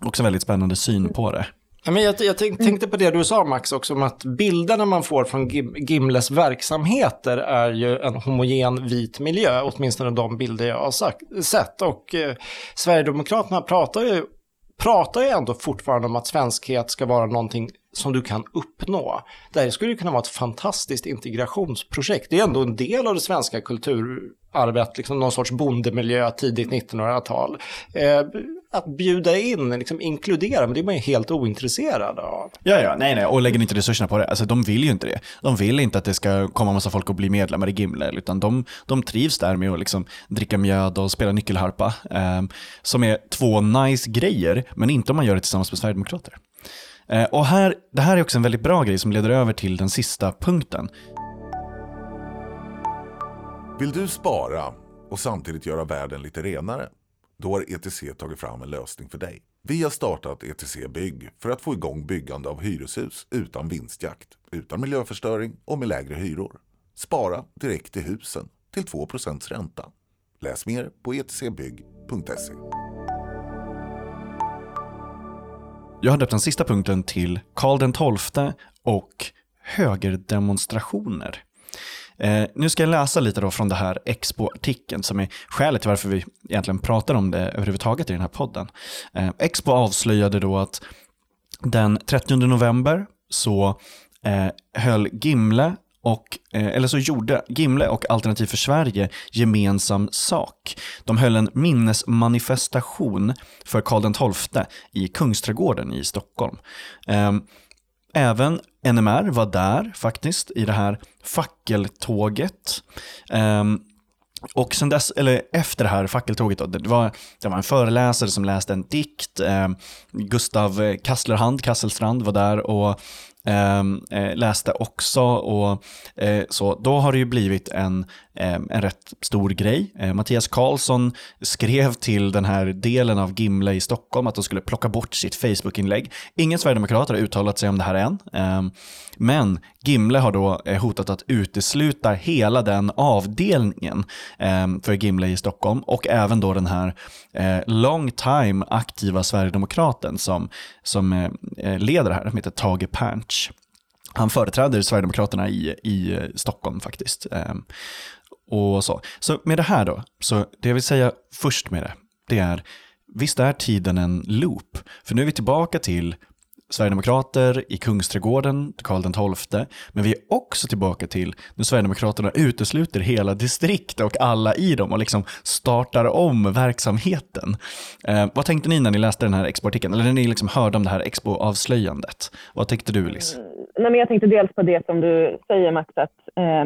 också 0.00 0.22
väldigt 0.22 0.42
spännande 0.42 0.76
syn 0.76 1.08
på 1.08 1.32
det. 1.32 1.46
Men 1.86 2.02
jag, 2.02 2.14
jag 2.18 2.38
tänkte 2.38 2.88
på 2.88 2.96
det 2.96 3.10
du 3.10 3.24
sa 3.24 3.44
Max 3.44 3.72
också 3.72 3.94
om 3.94 4.02
att 4.02 4.24
bilderna 4.24 4.84
man 4.84 5.02
får 5.02 5.24
från 5.24 5.48
Gimles 5.88 6.30
verksamheter 6.30 7.38
är 7.38 7.72
ju 7.72 7.98
en 7.98 8.14
homogen 8.14 8.88
vit 8.88 9.20
miljö, 9.20 9.62
åtminstone 9.62 10.10
de 10.10 10.36
bilder 10.36 10.66
jag 10.66 10.78
har 10.78 10.90
sagt, 10.90 11.22
sett. 11.44 11.82
Och 11.82 12.14
eh, 12.14 12.34
Sverigedemokraterna 12.74 13.60
pratar 13.60 14.00
ju, 14.00 14.22
pratar 14.82 15.22
ju 15.22 15.28
ändå 15.28 15.54
fortfarande 15.54 16.06
om 16.06 16.16
att 16.16 16.26
svenskhet 16.26 16.90
ska 16.90 17.06
vara 17.06 17.26
någonting 17.26 17.68
som 17.96 18.12
du 18.12 18.22
kan 18.22 18.44
uppnå. 18.52 19.20
Det 19.52 19.61
här 19.61 19.70
skulle 19.70 19.94
kunna 19.94 20.11
vara 20.11 20.20
ett 20.20 20.28
fantastiskt 20.28 21.07
integrationsprojekt. 21.07 22.30
Det 22.30 22.40
är 22.40 22.44
ändå 22.44 22.62
en 22.62 22.76
del 22.76 23.07
av 23.07 23.14
det 23.14 23.20
svenska 23.20 23.61
kulturarvet, 23.61 24.96
liksom 24.96 25.20
någon 25.20 25.33
sorts 25.33 25.50
bondemiljö 25.50 26.30
tidigt 26.30 26.68
1900-tal. 26.68 27.59
Eh, 27.94 28.22
att 28.74 28.96
bjuda 28.96 29.38
in, 29.38 29.70
liksom 29.70 30.00
inkludera, 30.00 30.66
men 30.66 30.74
det 30.74 30.80
är 30.80 30.85
man 30.85 30.94
ju 30.94 31.00
helt 31.00 31.30
ointresserad 31.30 32.18
av. 32.18 32.50
Ja, 32.62 32.80
ja, 32.80 32.96
nej, 32.98 33.14
nej, 33.14 33.26
och 33.26 33.42
lägger 33.42 33.61
inte 33.61 33.74
resurserna 33.74 34.09
på 34.09 34.18
det. 34.18 34.26
Alltså 34.26 34.44
de 34.44 34.62
vill 34.62 34.85
ju 34.85 34.90
inte 34.90 35.07
det. 35.07 35.20
De 35.42 35.57
vill 35.57 35.80
inte 35.80 35.98
att 35.98 36.04
det 36.04 36.14
ska 36.14 36.48
komma 36.48 36.72
massa 36.72 36.90
folk 36.90 37.09
och 37.09 37.14
bli 37.14 37.30
medlemmar 37.30 37.68
i 37.68 37.72
Gimle, 37.72 38.11
utan 38.11 38.40
de, 38.40 38.64
de 38.87 39.02
trivs 39.02 39.38
där 39.38 39.57
med 39.57 39.70
att 39.70 39.78
liksom 39.78 40.04
dricka 40.28 40.59
mjöd 40.59 40.98
och 40.98 41.11
spela 41.11 41.33
nyckelharpa, 41.33 41.94
eh, 42.11 42.42
som 42.83 43.04
är 43.04 43.18
två 43.30 43.61
nice 43.61 44.11
grejer, 44.11 44.64
men 44.74 44.90
inte 44.90 45.12
om 45.12 45.16
man 45.16 45.26
gör 45.26 45.35
det 45.35 45.40
tillsammans 45.40 45.72
med 45.72 45.78
Sverigedemokrater. 45.78 46.35
Eh, 47.08 47.24
och 47.24 47.46
här, 47.46 47.74
det 47.92 48.02
här 48.02 48.16
är 48.16 48.22
också 48.22 48.38
en 48.38 48.42
väldigt 48.42 48.62
bra 48.62 48.82
grej 48.82 48.98
som 48.98 49.12
leder 49.12 49.30
över 49.30 49.52
till 49.52 49.76
den 49.76 49.90
sista 49.90 50.32
punkten. 50.32 50.88
Vill 53.80 53.92
du 53.92 54.08
spara 54.08 54.74
och 55.10 55.20
samtidigt 55.20 55.66
göra 55.66 55.84
världen 55.84 56.22
lite 56.22 56.42
renare? 56.42 56.88
Då 57.36 57.52
har 57.52 57.74
ETC 57.74 58.02
tagit 58.18 58.40
fram 58.40 58.62
en 58.62 58.70
lösning 58.70 59.08
för 59.08 59.18
dig. 59.18 59.42
Vi 59.62 59.82
har 59.82 59.90
startat 59.90 60.42
ETC 60.42 60.76
Bygg 60.88 61.30
för 61.38 61.50
att 61.50 61.60
få 61.60 61.74
igång 61.74 62.06
byggande 62.06 62.48
av 62.48 62.60
hyreshus 62.60 63.26
utan 63.30 63.68
vinstjakt, 63.68 64.28
utan 64.52 64.80
miljöförstöring 64.80 65.56
och 65.64 65.78
med 65.78 65.88
lägre 65.88 66.14
hyror. 66.14 66.60
Spara 66.94 67.44
direkt 67.54 67.96
i 67.96 68.00
husen 68.00 68.48
till 68.74 68.84
2% 68.84 69.48
ränta. 69.48 69.90
Läs 70.40 70.66
mer 70.66 70.90
på 71.02 71.12
etcbygg.se. 71.12 72.52
Jag 76.04 76.12
har 76.12 76.18
döpt 76.18 76.30
den 76.30 76.40
sista 76.40 76.64
punkten 76.64 77.02
till 77.02 77.40
Karl 77.54 78.18
XII 78.18 78.52
och 78.82 79.26
högerdemonstrationer. 79.62 81.42
Eh, 82.18 82.44
nu 82.54 82.68
ska 82.68 82.82
jag 82.82 82.90
läsa 82.90 83.20
lite 83.20 83.40
då 83.40 83.50
från 83.50 83.68
det 83.68 83.74
här 83.74 83.98
Expo-artikeln 84.04 85.02
som 85.02 85.20
är 85.20 85.28
skälet 85.48 85.82
till 85.82 85.88
varför 85.88 86.08
vi 86.08 86.24
egentligen 86.48 86.78
pratar 86.78 87.14
om 87.14 87.30
det 87.30 87.48
överhuvudtaget 87.48 88.10
i 88.10 88.12
den 88.12 88.20
här 88.20 88.28
podden. 88.28 88.68
Eh, 89.14 89.30
Expo 89.38 89.72
avslöjade 89.72 90.40
då 90.40 90.58
att 90.58 90.82
den 91.60 91.98
30 92.06 92.36
november 92.36 93.06
så 93.28 93.80
eh, 94.24 94.82
höll 94.82 95.08
Gimle 95.12 95.76
och, 96.04 96.38
eh, 96.52 96.66
eller 96.66 96.88
så 96.88 96.98
gjorde 96.98 97.42
Gimle 97.48 97.88
och 97.88 98.10
Alternativ 98.10 98.46
för 98.46 98.56
Sverige 98.56 99.08
gemensam 99.32 100.08
sak. 100.12 100.76
De 101.04 101.18
höll 101.18 101.36
en 101.36 101.50
minnesmanifestation 101.52 103.34
för 103.64 103.80
Karl 103.80 104.34
XII 104.34 104.62
i 104.92 105.08
Kungsträdgården 105.08 105.92
i 105.92 106.04
Stockholm. 106.04 106.56
Ehm, 107.06 107.42
även 108.14 108.60
NMR 108.82 109.30
var 109.30 109.46
där 109.46 109.92
faktiskt 109.94 110.50
i 110.56 110.64
det 110.64 110.72
här 110.72 110.98
fackeltåget. 111.22 112.82
Ehm, 113.30 113.80
och 114.54 114.74
sen 114.74 114.88
dess, 114.88 115.10
eller 115.10 115.42
efter 115.52 115.84
det 115.84 115.90
här 115.90 116.06
fackeltåget, 116.06 116.58
då, 116.58 116.66
det, 116.66 116.88
var, 116.88 117.12
det 117.40 117.48
var 117.48 117.56
en 117.56 117.62
föreläsare 117.62 118.30
som 118.30 118.44
läste 118.44 118.72
en 118.72 118.82
dikt. 118.82 119.40
Eh, 119.40 119.68
Gustav 120.12 120.96
Kasslerhand, 120.96 121.62
Kasselstrand 121.62 122.22
var 122.22 122.32
där 122.32 122.60
och 122.60 123.00
Ehm, 123.46 124.00
eh, 124.11 124.37
läste 124.37 124.72
också 124.72 125.22
och 125.22 125.85
eh, 126.16 126.44
så 126.50 126.80
då 126.85 126.98
har 126.98 127.12
det 127.12 127.18
ju 127.18 127.24
blivit 127.24 127.68
en, 127.68 128.07
eh, 128.37 128.54
en 128.54 128.83
rätt 128.83 129.14
stor 129.20 129.50
grej. 129.50 129.92
Eh, 129.98 130.14
Mattias 130.14 130.48
Karlsson 130.48 131.12
skrev 131.40 131.92
till 131.92 132.33
den 132.33 132.44
här 132.44 132.66
delen 132.66 133.18
av 133.18 133.40
Gimle 133.40 133.72
i 133.72 133.80
Stockholm 133.80 134.26
att 134.26 134.35
de 134.35 134.44
skulle 134.44 134.61
plocka 134.61 134.88
bort 134.88 135.14
sitt 135.14 135.35
Facebook-inlägg. 135.35 136.12
Ingen 136.37 136.59
sverigedemokrat 136.59 137.09
har 137.09 137.16
uttalat 137.16 137.59
sig 137.59 137.68
om 137.68 137.78
det 137.78 137.85
här 137.85 137.94
än, 137.94 138.18
ehm, 138.33 138.70
men 139.16 139.59
Gimle 139.85 140.18
har 140.18 140.33
då 140.33 140.61
eh, 140.64 140.83
hotat 140.83 141.11
att 141.11 141.22
utesluta 141.26 142.12
hela 142.12 142.62
den 142.62 142.90
avdelningen 142.96 144.04
ehm, 144.38 144.80
för 144.80 144.92
Gimle 144.92 145.28
i 145.28 145.37
Stockholm 145.37 145.80
och 145.80 146.07
även 146.07 146.40
då 146.40 146.54
den 146.54 146.66
här 146.66 146.94
eh, 147.33 147.61
long 147.66 148.11
time 148.11 148.64
aktiva 148.68 149.22
sverigedemokraten 149.22 150.18
som, 150.18 150.48
som 150.83 151.12
eh, 151.12 151.30
eh, 151.59 151.78
leder 151.78 152.11
det 152.11 152.16
här, 152.16 152.28
som 152.28 152.37
heter 152.37 152.50
Tage 152.50 152.90
Pernch. 152.92 153.33
Birch. 153.34 153.50
Han 154.14 154.30
företräder 154.30 154.82
Sverigedemokraterna 154.82 155.48
i, 155.48 155.74
i 155.82 156.14
eh, 156.14 156.22
Stockholm 156.34 156.80
faktiskt. 156.80 157.26
Ehm, 157.30 157.64
och 158.50 158.84
så. 158.84 159.00
så 159.20 159.40
med 159.44 159.58
det 159.58 159.62
här 159.62 159.84
då, 159.84 160.02
så 160.20 160.46
det 160.62 160.68
jag 160.68 160.74
vill 160.74 160.82
säga 160.82 161.12
först 161.32 161.70
med 161.70 161.82
det, 161.82 161.92
det 162.28 162.38
är 162.38 162.62
visst 163.14 163.40
är 163.40 163.52
tiden 163.52 163.98
en 163.98 164.24
loop? 164.26 164.78
För 165.04 165.14
nu 165.14 165.22
är 165.22 165.26
vi 165.26 165.32
tillbaka 165.32 165.78
till 165.78 166.16
Sverigedemokrater 166.74 167.64
i 167.68 167.76
Kungsträdgården, 167.76 168.72
Karl 168.82 169.02
XII, 169.02 169.66
men 169.94 170.04
vi 170.04 170.10
är 170.10 170.20
också 170.30 170.68
tillbaka 170.68 171.06
till 171.06 171.30
när 171.56 171.64
Sverigedemokraterna 171.64 172.30
utesluter 172.48 173.00
hela 173.00 173.34
distrikt 173.34 174.00
och 174.00 174.14
alla 174.20 174.54
i 174.54 174.74
dem 174.74 174.92
och 174.92 174.98
liksom 174.98 175.22
startar 175.56 176.04
om 176.26 176.52
verksamheten. 176.52 177.48
Eh, 178.08 178.26
vad 178.34 178.44
tänkte 178.44 178.68
ni 178.68 178.80
när 178.80 178.90
ni 178.90 178.98
läste 178.98 179.26
den 179.26 179.34
här 179.34 179.44
Expo-artikeln, 179.44 179.94
eller 179.94 180.04
när 180.04 180.12
ni 180.12 180.26
liksom 180.26 180.48
hörde 180.56 180.76
om 180.78 180.84
det 180.84 180.90
här 180.90 181.06
Expo-avslöjandet? 181.10 182.20
Vad 182.54 182.68
tänkte 182.68 182.92
du, 182.92 183.08
Liz? 183.08 183.38
Eh, 183.38 183.44
nej, 183.78 183.90
men 183.90 184.00
jag 184.00 184.08
tänkte 184.08 184.26
dels 184.26 184.52
på 184.54 184.62
det 184.62 184.87
som 184.87 185.00
du 185.00 185.38
säger, 185.46 185.72
Max, 185.72 185.88
att 185.96 186.18
eh, 186.37 186.64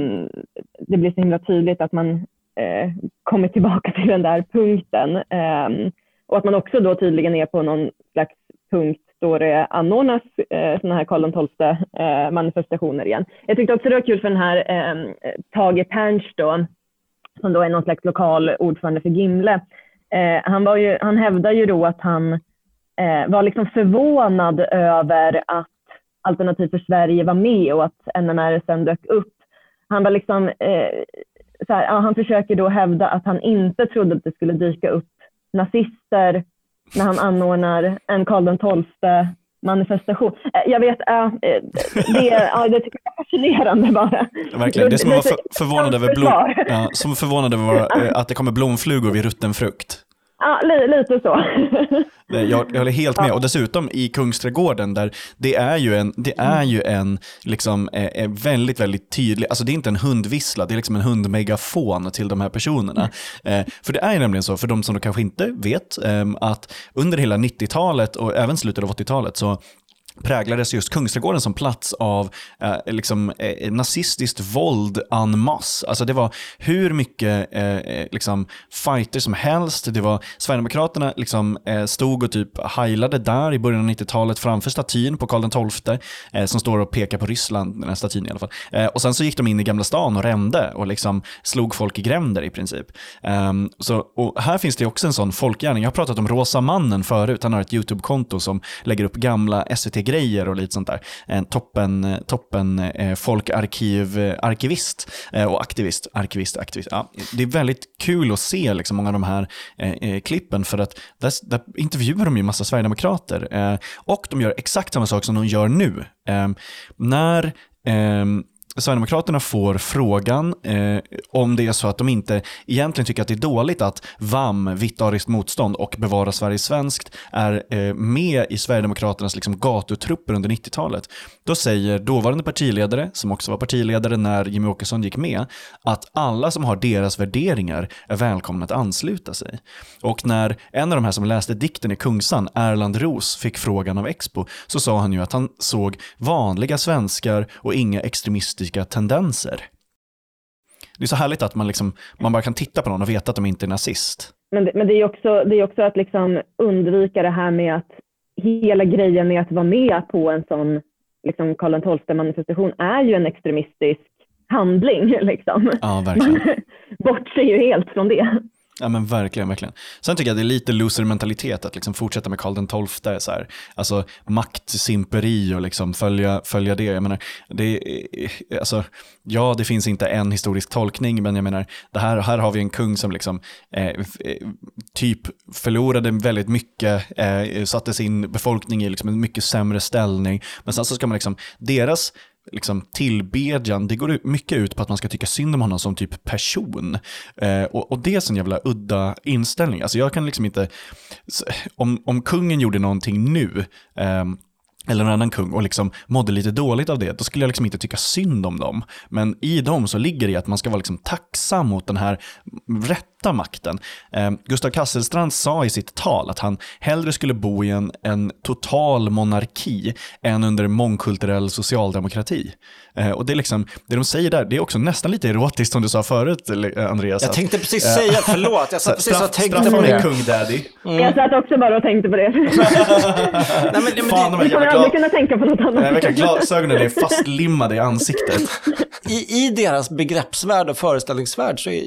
det 0.88 0.96
blir 0.96 1.12
så 1.12 1.20
himla 1.20 1.38
tydligt 1.38 1.80
att 1.80 1.92
man 1.92 2.08
eh, 2.62 2.86
kommer 3.22 3.48
tillbaka 3.48 3.92
till 3.96 4.06
den 4.06 4.22
där 4.22 4.44
punkten. 4.52 5.16
Eh, 5.16 5.90
och 6.26 6.38
att 6.38 6.44
man 6.44 6.54
också 6.54 6.80
då 6.80 6.94
tydligen 6.94 7.34
är 7.34 7.46
på 7.46 7.62
någon 7.62 7.90
slags 8.12 8.34
punkt 8.70 9.07
då 9.20 9.38
det 9.38 9.66
anordnas 9.70 10.22
eh, 10.50 10.80
sådana 10.80 10.94
här 10.94 11.04
Karl 11.04 11.32
XII 11.32 11.66
eh, 11.98 12.30
manifestationer 12.30 13.06
igen. 13.06 13.24
Jag 13.46 13.56
tyckte 13.56 13.74
också 13.74 13.88
det 13.88 13.94
var 13.94 14.06
kul 14.06 14.20
för 14.20 14.28
den 14.28 14.38
här 14.38 14.56
eh, 14.56 15.32
Tage 15.54 15.88
Pernsch 15.88 16.32
då, 16.36 16.66
som 17.40 17.52
då 17.52 17.62
är 17.62 17.68
någon 17.68 17.82
slags 17.82 18.04
lokal 18.04 18.50
ordförande 18.58 19.00
för 19.00 19.08
Gimle. 19.08 19.60
Eh, 20.10 20.42
han, 20.44 20.64
var 20.64 20.76
ju, 20.76 20.98
han 21.00 21.16
hävdar 21.16 21.52
ju 21.52 21.66
då 21.66 21.86
att 21.86 22.00
han 22.00 22.32
eh, 22.96 23.28
var 23.28 23.42
liksom 23.42 23.66
förvånad 23.66 24.60
över 24.60 25.42
att 25.46 25.66
Alternativ 26.22 26.68
för 26.68 26.78
Sverige 26.78 27.24
var 27.24 27.34
med 27.34 27.74
och 27.74 27.84
att 27.84 28.22
NMR 28.22 28.62
sen 28.66 28.84
dök 28.84 29.06
upp. 29.06 29.32
Han 29.88 30.02
var 30.02 30.10
liksom, 30.10 30.48
eh, 30.48 31.04
så 31.66 31.72
här, 31.72 31.84
ja, 31.84 31.98
han 31.98 32.14
försöker 32.14 32.54
då 32.54 32.68
hävda 32.68 33.08
att 33.08 33.24
han 33.24 33.40
inte 33.40 33.86
trodde 33.86 34.16
att 34.16 34.24
det 34.24 34.34
skulle 34.34 34.52
dyka 34.52 34.90
upp 34.90 35.08
nazister 35.52 36.44
när 36.94 37.04
han 37.04 37.18
anordnar 37.18 37.98
en 38.06 38.24
Karl 38.24 38.56
XII 38.56 39.34
manifestation. 39.62 40.32
Eh, 40.54 40.70
jag 40.72 40.80
vet, 40.80 40.98
äh, 41.08 41.30
det, 41.40 42.50
ja, 42.52 42.68
det 42.68 42.80
tycker 42.80 42.98
jag 43.04 43.12
är 43.12 43.24
fascinerande 43.24 43.92
bara. 43.92 44.26
Verkligen, 44.54 44.90
det 44.90 44.96
är 44.96 44.98
som 44.98 45.10
att 45.10 45.14
vara 45.14 45.22
för, 45.22 45.58
förvånad 45.58 45.94
över, 45.94 46.14
blom, 46.14 46.54
ja, 46.68 46.88
som 46.92 47.16
förvånad 47.16 47.54
över 47.54 47.88
att 48.16 48.28
det 48.28 48.34
kommer 48.34 48.52
blomflugor 48.52 49.10
vid 49.10 49.24
rutten 49.24 49.54
frukt. 49.54 50.04
Ja, 50.38 50.60
lite 50.86 51.20
så. 51.22 51.44
Jag, 52.30 52.48
jag 52.48 52.78
håller 52.78 52.90
helt 52.90 53.20
med. 53.20 53.32
Och 53.32 53.40
dessutom 53.40 53.88
i 53.92 54.08
Kungsträdgården, 54.08 54.94
där 54.94 55.10
det 55.36 55.54
är 55.54 55.76
ju 55.76 55.96
en, 55.96 56.12
det 56.16 56.34
är 56.38 56.62
ju 56.62 56.82
en 56.82 57.18
liksom, 57.44 57.88
eh, 57.88 58.30
väldigt, 58.30 58.80
väldigt 58.80 59.10
tydlig, 59.10 59.46
alltså 59.50 59.64
det 59.64 59.72
är 59.72 59.74
inte 59.74 59.90
en 59.90 59.96
hundvissla, 59.96 60.66
det 60.66 60.74
är 60.74 60.76
liksom 60.76 60.96
en 60.96 61.02
hundmegafon 61.02 62.10
till 62.10 62.28
de 62.28 62.40
här 62.40 62.48
personerna. 62.48 63.10
Eh, 63.44 63.66
för 63.82 63.92
det 63.92 64.00
är 64.00 64.12
ju 64.12 64.18
nämligen 64.18 64.42
så, 64.42 64.56
för 64.56 64.66
de 64.66 64.82
som 64.82 65.00
kanske 65.00 65.22
inte 65.22 65.54
vet, 65.58 66.04
eh, 66.04 66.24
att 66.40 66.74
under 66.94 67.18
hela 67.18 67.36
90-talet 67.36 68.16
och 68.16 68.36
även 68.36 68.56
slutet 68.56 68.84
av 68.84 68.90
80-talet 68.90 69.36
så 69.36 69.62
präglades 70.22 70.74
just 70.74 70.90
Kungsträdgården 70.90 71.40
som 71.40 71.54
plats 71.54 71.92
av 71.92 72.30
eh, 72.60 72.76
liksom, 72.86 73.32
eh, 73.38 73.72
nazistiskt 73.72 74.40
våld 74.40 74.98
en 75.10 75.38
masse. 75.38 75.86
Alltså 75.86 76.04
det 76.04 76.12
var 76.12 76.34
hur 76.58 76.92
mycket 76.92 77.48
eh, 77.52 77.76
eh 77.76 78.06
liksom, 78.12 78.46
fighter 78.72 79.20
som 79.20 79.34
helst. 79.34 79.94
Det 79.94 80.00
var 80.00 80.24
Sverigedemokraterna 80.38 81.12
liksom, 81.16 81.58
eh, 81.66 81.84
stod 81.84 82.22
och 82.22 82.32
typ 82.32 82.66
heilade 82.66 83.18
där 83.18 83.52
i 83.52 83.58
början 83.58 83.80
av 83.80 83.90
90-talet 83.90 84.38
framför 84.38 84.70
statyn 84.70 85.16
på 85.16 85.26
Karl 85.26 85.70
XII 85.70 85.98
eh, 86.32 86.46
som 86.46 86.60
står 86.60 86.78
och 86.78 86.90
pekar 86.90 87.18
på 87.18 87.26
Ryssland, 87.26 87.80
den 87.80 87.88
här 87.88 87.94
statyn 87.94 88.26
i 88.26 88.30
alla 88.30 88.38
fall. 88.38 88.50
Eh, 88.72 88.86
och 88.86 89.02
sen 89.02 89.14
så 89.14 89.24
gick 89.24 89.36
de 89.36 89.46
in 89.46 89.60
i 89.60 89.62
Gamla 89.62 89.84
stan 89.84 90.16
och 90.16 90.22
rände 90.22 90.72
och 90.74 90.86
liksom 90.86 91.22
slog 91.42 91.74
folk 91.74 91.98
i 91.98 92.02
gränder 92.02 92.42
i 92.42 92.50
princip. 92.50 92.86
Ehm, 93.22 93.70
så, 93.78 94.04
och 94.16 94.42
här 94.42 94.58
finns 94.58 94.76
det 94.76 94.86
också 94.86 95.06
en 95.06 95.12
sån 95.12 95.32
folkgärning. 95.32 95.82
Jag 95.82 95.90
har 95.90 95.94
pratat 95.94 96.18
om 96.18 96.28
Rosa 96.28 96.60
mannen 96.60 97.04
förut. 97.04 97.42
Han 97.42 97.52
har 97.52 97.60
ett 97.60 97.72
YouTube-konto 97.72 98.40
som 98.40 98.60
lägger 98.82 99.04
upp 99.04 99.14
gamla 99.14 99.76
SVT 99.76 99.94
grejer 100.08 100.48
och 100.48 100.56
lite 100.56 100.74
sånt 100.74 100.86
där. 100.86 101.00
En 101.26 101.44
toppen, 101.44 102.16
toppen 102.26 102.78
eh, 102.78 103.14
folkarkiv-arkivist 103.14 105.10
eh, 105.32 105.42
eh, 105.42 105.48
och 105.48 105.60
aktivist, 105.60 106.06
arkivist, 106.12 106.56
aktivist. 106.56 106.88
Ja, 106.90 107.12
det 107.32 107.42
är 107.42 107.46
väldigt 107.46 107.84
kul 107.98 108.32
att 108.32 108.40
se 108.40 108.74
liksom 108.74 108.96
många 108.96 109.08
av 109.08 109.12
de 109.12 109.22
här 109.22 109.48
eh, 109.78 109.92
eh, 109.92 110.20
klippen 110.20 110.64
för 110.64 110.78
att 110.78 111.00
där, 111.20 111.32
där 111.42 111.60
intervjuar 111.76 112.24
de 112.24 112.36
ju 112.36 112.42
massa 112.42 112.64
sverigedemokrater 112.64 113.48
eh, 113.50 113.78
och 113.96 114.26
de 114.30 114.40
gör 114.40 114.54
exakt 114.56 114.94
samma 114.94 115.06
sak 115.06 115.24
som 115.24 115.34
de 115.34 115.46
gör 115.46 115.68
nu. 115.68 116.04
Eh, 116.28 116.48
när 116.96 117.52
ehm, 117.86 118.44
Sverigedemokraterna 118.76 119.40
får 119.40 119.78
frågan 119.78 120.54
eh, 120.62 120.98
om 121.30 121.56
det 121.56 121.66
är 121.66 121.72
så 121.72 121.88
att 121.88 121.98
de 121.98 122.08
inte 122.08 122.42
egentligen 122.66 123.06
tycker 123.06 123.22
att 123.22 123.28
det 123.28 123.34
är 123.34 123.38
dåligt 123.38 123.82
att 123.82 124.06
VAM, 124.18 124.76
Vitt 124.76 125.00
ariskt 125.00 125.28
motstånd 125.28 125.76
och 125.76 125.94
Bevara 125.98 126.32
Sverige 126.32 126.58
svenskt 126.58 127.16
är 127.32 127.62
eh, 127.70 127.94
med 127.94 128.46
i 128.50 128.58
Sverigedemokraternas 128.58 129.34
liksom, 129.34 129.58
gatutrupper 129.58 130.34
under 130.34 130.48
90-talet. 130.48 131.08
Då 131.46 131.54
säger 131.54 131.98
dåvarande 131.98 132.44
partiledare, 132.44 133.10
som 133.12 133.32
också 133.32 133.50
var 133.50 133.58
partiledare 133.58 134.16
när 134.16 134.44
Jimmy 134.44 134.68
Åkesson 134.68 135.02
gick 135.02 135.16
med, 135.16 135.46
att 135.84 136.04
alla 136.12 136.50
som 136.50 136.64
har 136.64 136.76
deras 136.76 137.20
värderingar 137.20 137.88
är 138.08 138.16
välkomna 138.16 138.64
att 138.64 138.70
ansluta 138.72 139.34
sig. 139.34 139.58
Och 140.02 140.26
när 140.26 140.56
en 140.72 140.92
av 140.92 140.96
de 140.96 141.04
här 141.04 141.12
som 141.12 141.24
läste 141.24 141.54
dikten 141.54 141.90
i 141.90 141.96
Kungsan, 141.96 142.48
Erland 142.54 142.96
Ros, 142.96 143.36
fick 143.36 143.58
frågan 143.58 143.98
av 143.98 144.06
Expo 144.06 144.44
så 144.66 144.80
sa 144.80 144.98
han 144.98 145.12
ju 145.12 145.22
att 145.22 145.32
han 145.32 145.48
såg 145.58 145.96
vanliga 146.18 146.78
svenskar 146.78 147.46
och 147.54 147.74
inga 147.74 148.00
extremister 148.00 148.57
politiska 148.58 148.84
tendenser. 148.84 149.60
Det 150.98 151.04
är 151.04 151.06
så 151.06 151.16
härligt 151.16 151.42
att 151.42 151.54
man, 151.54 151.66
liksom, 151.66 151.92
man 152.20 152.32
bara 152.32 152.42
kan 152.42 152.54
titta 152.54 152.82
på 152.82 152.90
någon 152.90 153.02
och 153.02 153.08
veta 153.08 153.30
att 153.30 153.36
de 153.36 153.46
inte 153.46 153.66
är 153.66 153.68
nazist. 153.68 154.34
Men 154.50 154.64
det, 154.64 154.72
men 154.74 154.86
det 154.86 154.94
är 154.94 155.04
också, 155.04 155.44
det 155.44 155.56
är 155.56 155.62
också 155.62 155.82
att 155.82 155.96
liksom 155.96 156.42
undvika 156.62 157.22
det 157.22 157.30
här 157.30 157.50
med 157.50 157.76
att 157.76 157.90
hela 158.36 158.84
grejen 158.84 159.28
med 159.28 159.40
att 159.40 159.52
vara 159.52 159.64
med 159.64 160.08
på 160.08 160.30
en 160.30 160.44
sån 160.48 160.80
liksom 161.26 161.54
Karl 161.54 161.74
XII-manifestation 161.74 162.72
är 162.78 163.02
ju 163.02 163.14
en 163.14 163.26
extremistisk 163.26 164.00
handling. 164.48 165.08
Liksom. 165.20 165.70
Ja, 165.82 166.02
verkligen. 166.06 166.40
Man 166.42 167.14
bortser 167.14 167.42
ju 167.42 167.58
helt 167.58 167.90
från 167.90 168.08
det. 168.08 168.42
Ja 168.80 168.88
men 168.88 169.06
verkligen, 169.06 169.48
verkligen. 169.48 169.74
Sen 170.00 170.16
tycker 170.16 170.30
jag 170.30 170.36
det 170.36 170.42
är 170.42 170.44
lite 170.44 170.72
loser-mentalitet 170.72 171.64
att 171.64 171.74
liksom 171.74 171.94
fortsätta 171.94 172.30
med 172.30 172.38
Karl 172.38 172.86
XII, 172.86 173.20
så 173.20 173.30
här. 173.30 173.48
alltså 173.74 174.04
maktsimperi 174.26 175.54
och 175.54 175.60
liksom 175.60 175.94
följa, 175.94 176.40
följa 176.44 176.74
det. 176.74 176.84
Jag 176.84 177.02
menar, 177.02 177.18
det, 177.48 177.80
alltså, 178.58 178.84
ja, 179.22 179.54
det 179.58 179.64
finns 179.64 179.86
inte 179.86 180.06
en 180.06 180.32
historisk 180.32 180.70
tolkning, 180.70 181.22
men 181.22 181.34
jag 181.34 181.44
menar, 181.44 181.66
det 181.92 181.98
här, 181.98 182.16
här 182.16 182.38
har 182.38 182.52
vi 182.52 182.60
en 182.60 182.70
kung 182.70 182.96
som 182.96 183.10
liksom, 183.10 183.40
eh, 183.76 183.86
eh, 183.86 183.94
typ 184.94 185.20
förlorade 185.52 186.10
väldigt 186.10 186.48
mycket, 186.48 187.18
eh, 187.18 187.64
satte 187.64 187.94
sin 187.94 188.32
befolkning 188.32 188.84
i 188.84 188.88
liksom 188.88 189.08
en 189.08 189.20
mycket 189.20 189.44
sämre 189.44 189.80
ställning, 189.80 190.42
men 190.64 190.74
sen 190.74 190.84
så 190.84 190.94
ska 190.94 191.06
man 191.06 191.14
liksom, 191.14 191.36
deras 191.58 192.12
liksom, 192.52 192.80
tillbedjan, 192.92 193.86
det 193.86 193.96
går 193.96 194.18
mycket 194.24 194.58
ut 194.58 194.76
på 194.76 194.82
att 194.82 194.88
man 194.88 194.98
ska 194.98 195.08
tycka 195.08 195.26
synd 195.26 195.54
om 195.54 195.60
honom 195.60 195.78
som 195.78 195.94
typ 195.94 196.24
person. 196.24 196.98
Eh, 197.36 197.62
och, 197.62 197.92
och, 197.92 197.98
det 197.98 198.14
är 198.14 198.30
en 198.30 198.36
jävla 198.36 198.60
udda 198.64 199.14
inställning. 199.24 199.82
Alltså 199.82 199.98
jag 199.98 200.12
kan 200.12 200.26
liksom 200.26 200.44
inte, 200.44 200.68
om, 201.76 202.02
om 202.06 202.22
kungen 202.22 202.60
gjorde 202.60 202.78
någonting 202.78 203.32
nu, 203.32 203.64
eh, 203.96 204.24
eller 204.88 205.04
någon 205.04 205.12
annan 205.12 205.30
kung 205.30 205.52
och 205.52 205.62
liksom 205.62 205.90
mådde 206.06 206.32
lite 206.32 206.50
dåligt 206.50 206.88
av 206.88 206.98
det, 206.98 207.18
då 207.18 207.24
skulle 207.24 207.42
jag 207.42 207.48
liksom 207.48 207.64
inte 207.64 207.78
tycka 207.78 207.96
synd 207.96 208.46
om 208.46 208.60
dem. 208.60 208.84
Men 209.08 209.36
i 209.40 209.60
dem 209.60 209.88
så 209.88 209.98
ligger 209.98 210.28
det 210.28 210.36
att 210.36 210.46
man 210.46 210.58
ska 210.58 210.70
vara 210.70 210.78
liksom 210.78 210.98
tacksam 210.98 211.68
mot 211.68 211.86
den 211.86 211.96
här 211.96 212.18
rätta 213.18 213.32
makten. 213.32 213.78
Eh, 214.12 214.30
Gustav 214.44 214.70
Kasselstrand 214.70 215.32
sa 215.32 215.64
i 215.64 215.70
sitt 215.70 215.94
tal 215.94 216.30
att 216.30 216.38
han 216.38 216.58
hellre 216.80 217.12
skulle 217.12 217.34
bo 217.34 217.64
i 217.64 217.70
en, 217.70 217.92
en 218.02 218.32
total 218.42 219.10
monarki 219.10 219.94
än 220.22 220.44
under 220.44 220.68
mångkulturell 220.68 221.50
socialdemokrati. 221.50 222.52
Eh, 222.96 223.10
och 223.10 223.26
det 223.26 223.32
är 223.32 223.34
liksom, 223.34 223.66
det 223.86 223.94
de 223.94 224.04
säger 224.04 224.30
där, 224.30 224.44
det 224.44 224.56
är 224.56 224.60
också 224.60 224.78
nästan 224.78 225.10
lite 225.10 225.28
erotiskt 225.28 225.72
som 225.72 225.82
du 225.82 225.88
sa 225.88 226.02
förut, 226.02 226.50
Andreas. 226.90 227.22
Jag 227.22 227.32
tänkte 227.32 227.58
precis 227.58 227.86
att, 227.86 227.94
säga, 227.94 228.18
förlåt, 228.22 228.68
jag 228.72 228.80
satt 228.80 228.94
precis 229.04 229.22
och 229.22 229.32
tänkte 229.32 229.70
på 229.70 229.80
det. 229.80 230.02
kung 230.02 230.24
daddy. 230.26 230.60
Mm. 230.84 230.98
Jag 230.98 231.14
satt 231.14 231.32
också 231.32 231.58
bara 231.58 231.76
och 231.76 231.82
tänkte 231.82 232.08
på 232.08 232.16
det. 232.16 232.28
Nej, 232.32 233.72
men, 233.72 233.82
men, 233.82 234.10
Fan, 234.10 234.38
det, 234.38 234.44
vi 234.44 234.50
kommer 234.50 234.66
aldrig 234.66 234.92
kunna 234.92 235.08
tänka 235.08 235.38
på 235.38 235.44
något 235.44 235.60
annat. 235.60 236.02
Nej, 236.02 236.12
glasögonen 236.12 236.76
är 236.76 236.88
fastlimmade 236.88 237.74
i 237.74 237.78
ansiktet. 237.78 238.42
I, 239.08 239.46
I 239.46 239.50
deras 239.50 239.90
begreppsvärld 239.90 240.70
och 240.70 240.76
föreställningsvärld 240.76 241.60
så 241.64 241.70
är, 241.70 241.82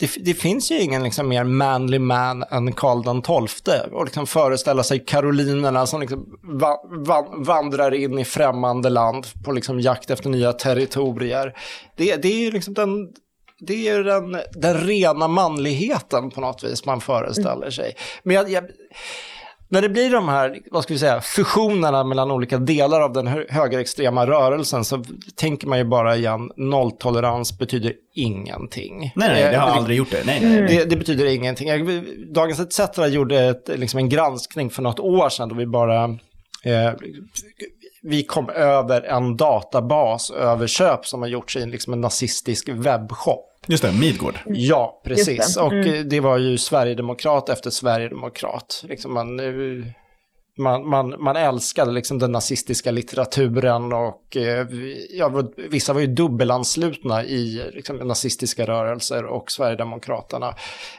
det, 0.00 0.10
det 0.24 0.34
finns 0.34 0.70
ju 0.70 0.73
ingen 0.80 1.02
liksom 1.02 1.28
mer 1.28 1.44
manly 1.44 1.98
man 1.98 2.42
än 2.42 2.72
Karl 2.72 3.22
XII. 3.46 3.74
Och 3.92 4.04
liksom 4.04 4.26
föreställa 4.26 4.82
sig 4.82 5.04
karolinerna 5.04 5.86
som 5.86 6.00
liksom 6.00 6.38
va, 6.42 6.80
va, 6.84 7.26
vandrar 7.36 7.94
in 7.94 8.18
i 8.18 8.24
främmande 8.24 8.90
land 8.90 9.26
på 9.44 9.52
liksom 9.52 9.80
jakt 9.80 10.10
efter 10.10 10.30
nya 10.30 10.52
territorier. 10.52 11.56
Det, 11.96 12.16
det 12.16 12.28
är 12.28 12.40
ju 12.40 12.50
liksom 12.50 12.74
den, 12.74 13.08
det 13.60 13.88
är 13.88 14.04
den, 14.04 14.40
den 14.52 14.78
rena 14.78 15.28
manligheten 15.28 16.30
på 16.30 16.40
något 16.40 16.64
vis 16.64 16.84
man 16.84 17.00
föreställer 17.00 17.70
sig. 17.70 17.96
Men 18.22 18.36
jag, 18.36 18.50
jag 18.50 18.64
när 19.68 19.82
det 19.82 19.88
blir 19.88 20.10
de 20.10 20.28
här, 20.28 20.58
vad 20.70 20.82
ska 20.82 20.94
vi 20.94 20.98
säga, 20.98 21.20
fusionerna 21.20 22.04
mellan 22.04 22.30
olika 22.30 22.58
delar 22.58 23.00
av 23.00 23.12
den 23.12 23.26
högerextrema 23.48 24.26
rörelsen 24.26 24.84
så 24.84 25.04
tänker 25.34 25.66
man 25.66 25.78
ju 25.78 25.84
bara 25.84 26.16
igen, 26.16 26.50
nolltolerans 26.56 27.58
betyder 27.58 27.92
ingenting. 28.14 29.12
Nej, 29.16 29.28
nej, 29.28 29.50
det 29.50 29.56
har 29.56 29.68
eh, 29.68 29.76
aldrig 29.76 29.98
gjort 29.98 30.10
det. 30.10 30.22
Nej, 30.26 30.40
nej. 30.42 30.62
Det, 30.68 30.84
det 30.84 30.96
betyder 30.96 31.26
ingenting. 31.26 31.68
Dagens 32.34 32.60
ETC 32.60 33.08
gjorde 33.08 33.40
ett, 33.40 33.70
liksom 33.74 33.98
en 33.98 34.08
granskning 34.08 34.70
för 34.70 34.82
något 34.82 35.00
år 35.00 35.28
sedan 35.28 35.48
då 35.48 35.54
vi 35.54 35.66
bara 35.66 36.04
eh, 36.64 36.92
vi 38.04 38.24
kom 38.24 38.50
över 38.50 39.02
en 39.02 39.36
databas 39.36 40.30
över 40.30 40.66
köp 40.66 41.06
som 41.06 41.22
har 41.22 41.28
gjorts 41.28 41.56
i 41.56 41.66
liksom 41.66 41.92
en 41.92 42.00
nazistisk 42.00 42.68
webbshop. 42.68 43.50
Just 43.66 43.82
det, 43.82 43.92
Midgård. 43.92 44.38
Ja, 44.46 45.00
precis. 45.04 45.54
Det. 45.54 45.60
Mm. 45.60 45.78
Och 45.78 46.04
det 46.06 46.20
var 46.20 46.38
ju 46.38 46.58
Sverigedemokrat 46.58 47.48
efter 47.48 47.70
Sverigedemokrat. 47.70 48.84
Liksom 48.88 49.14
man, 49.14 49.40
man, 50.58 50.88
man, 50.88 51.14
man 51.18 51.36
älskade 51.36 51.92
liksom 51.92 52.18
den 52.18 52.32
nazistiska 52.32 52.90
litteraturen 52.90 53.92
och 53.92 54.36
eh, 54.36 54.66
ja, 55.10 55.42
vissa 55.70 55.92
var 55.92 56.00
ju 56.00 56.06
dubbelanslutna 56.06 57.24
i 57.24 57.70
liksom, 57.72 57.96
nazistiska 57.96 58.66
rörelser 58.66 59.24
och 59.24 59.50
Sverigedemokraterna. 59.50 60.54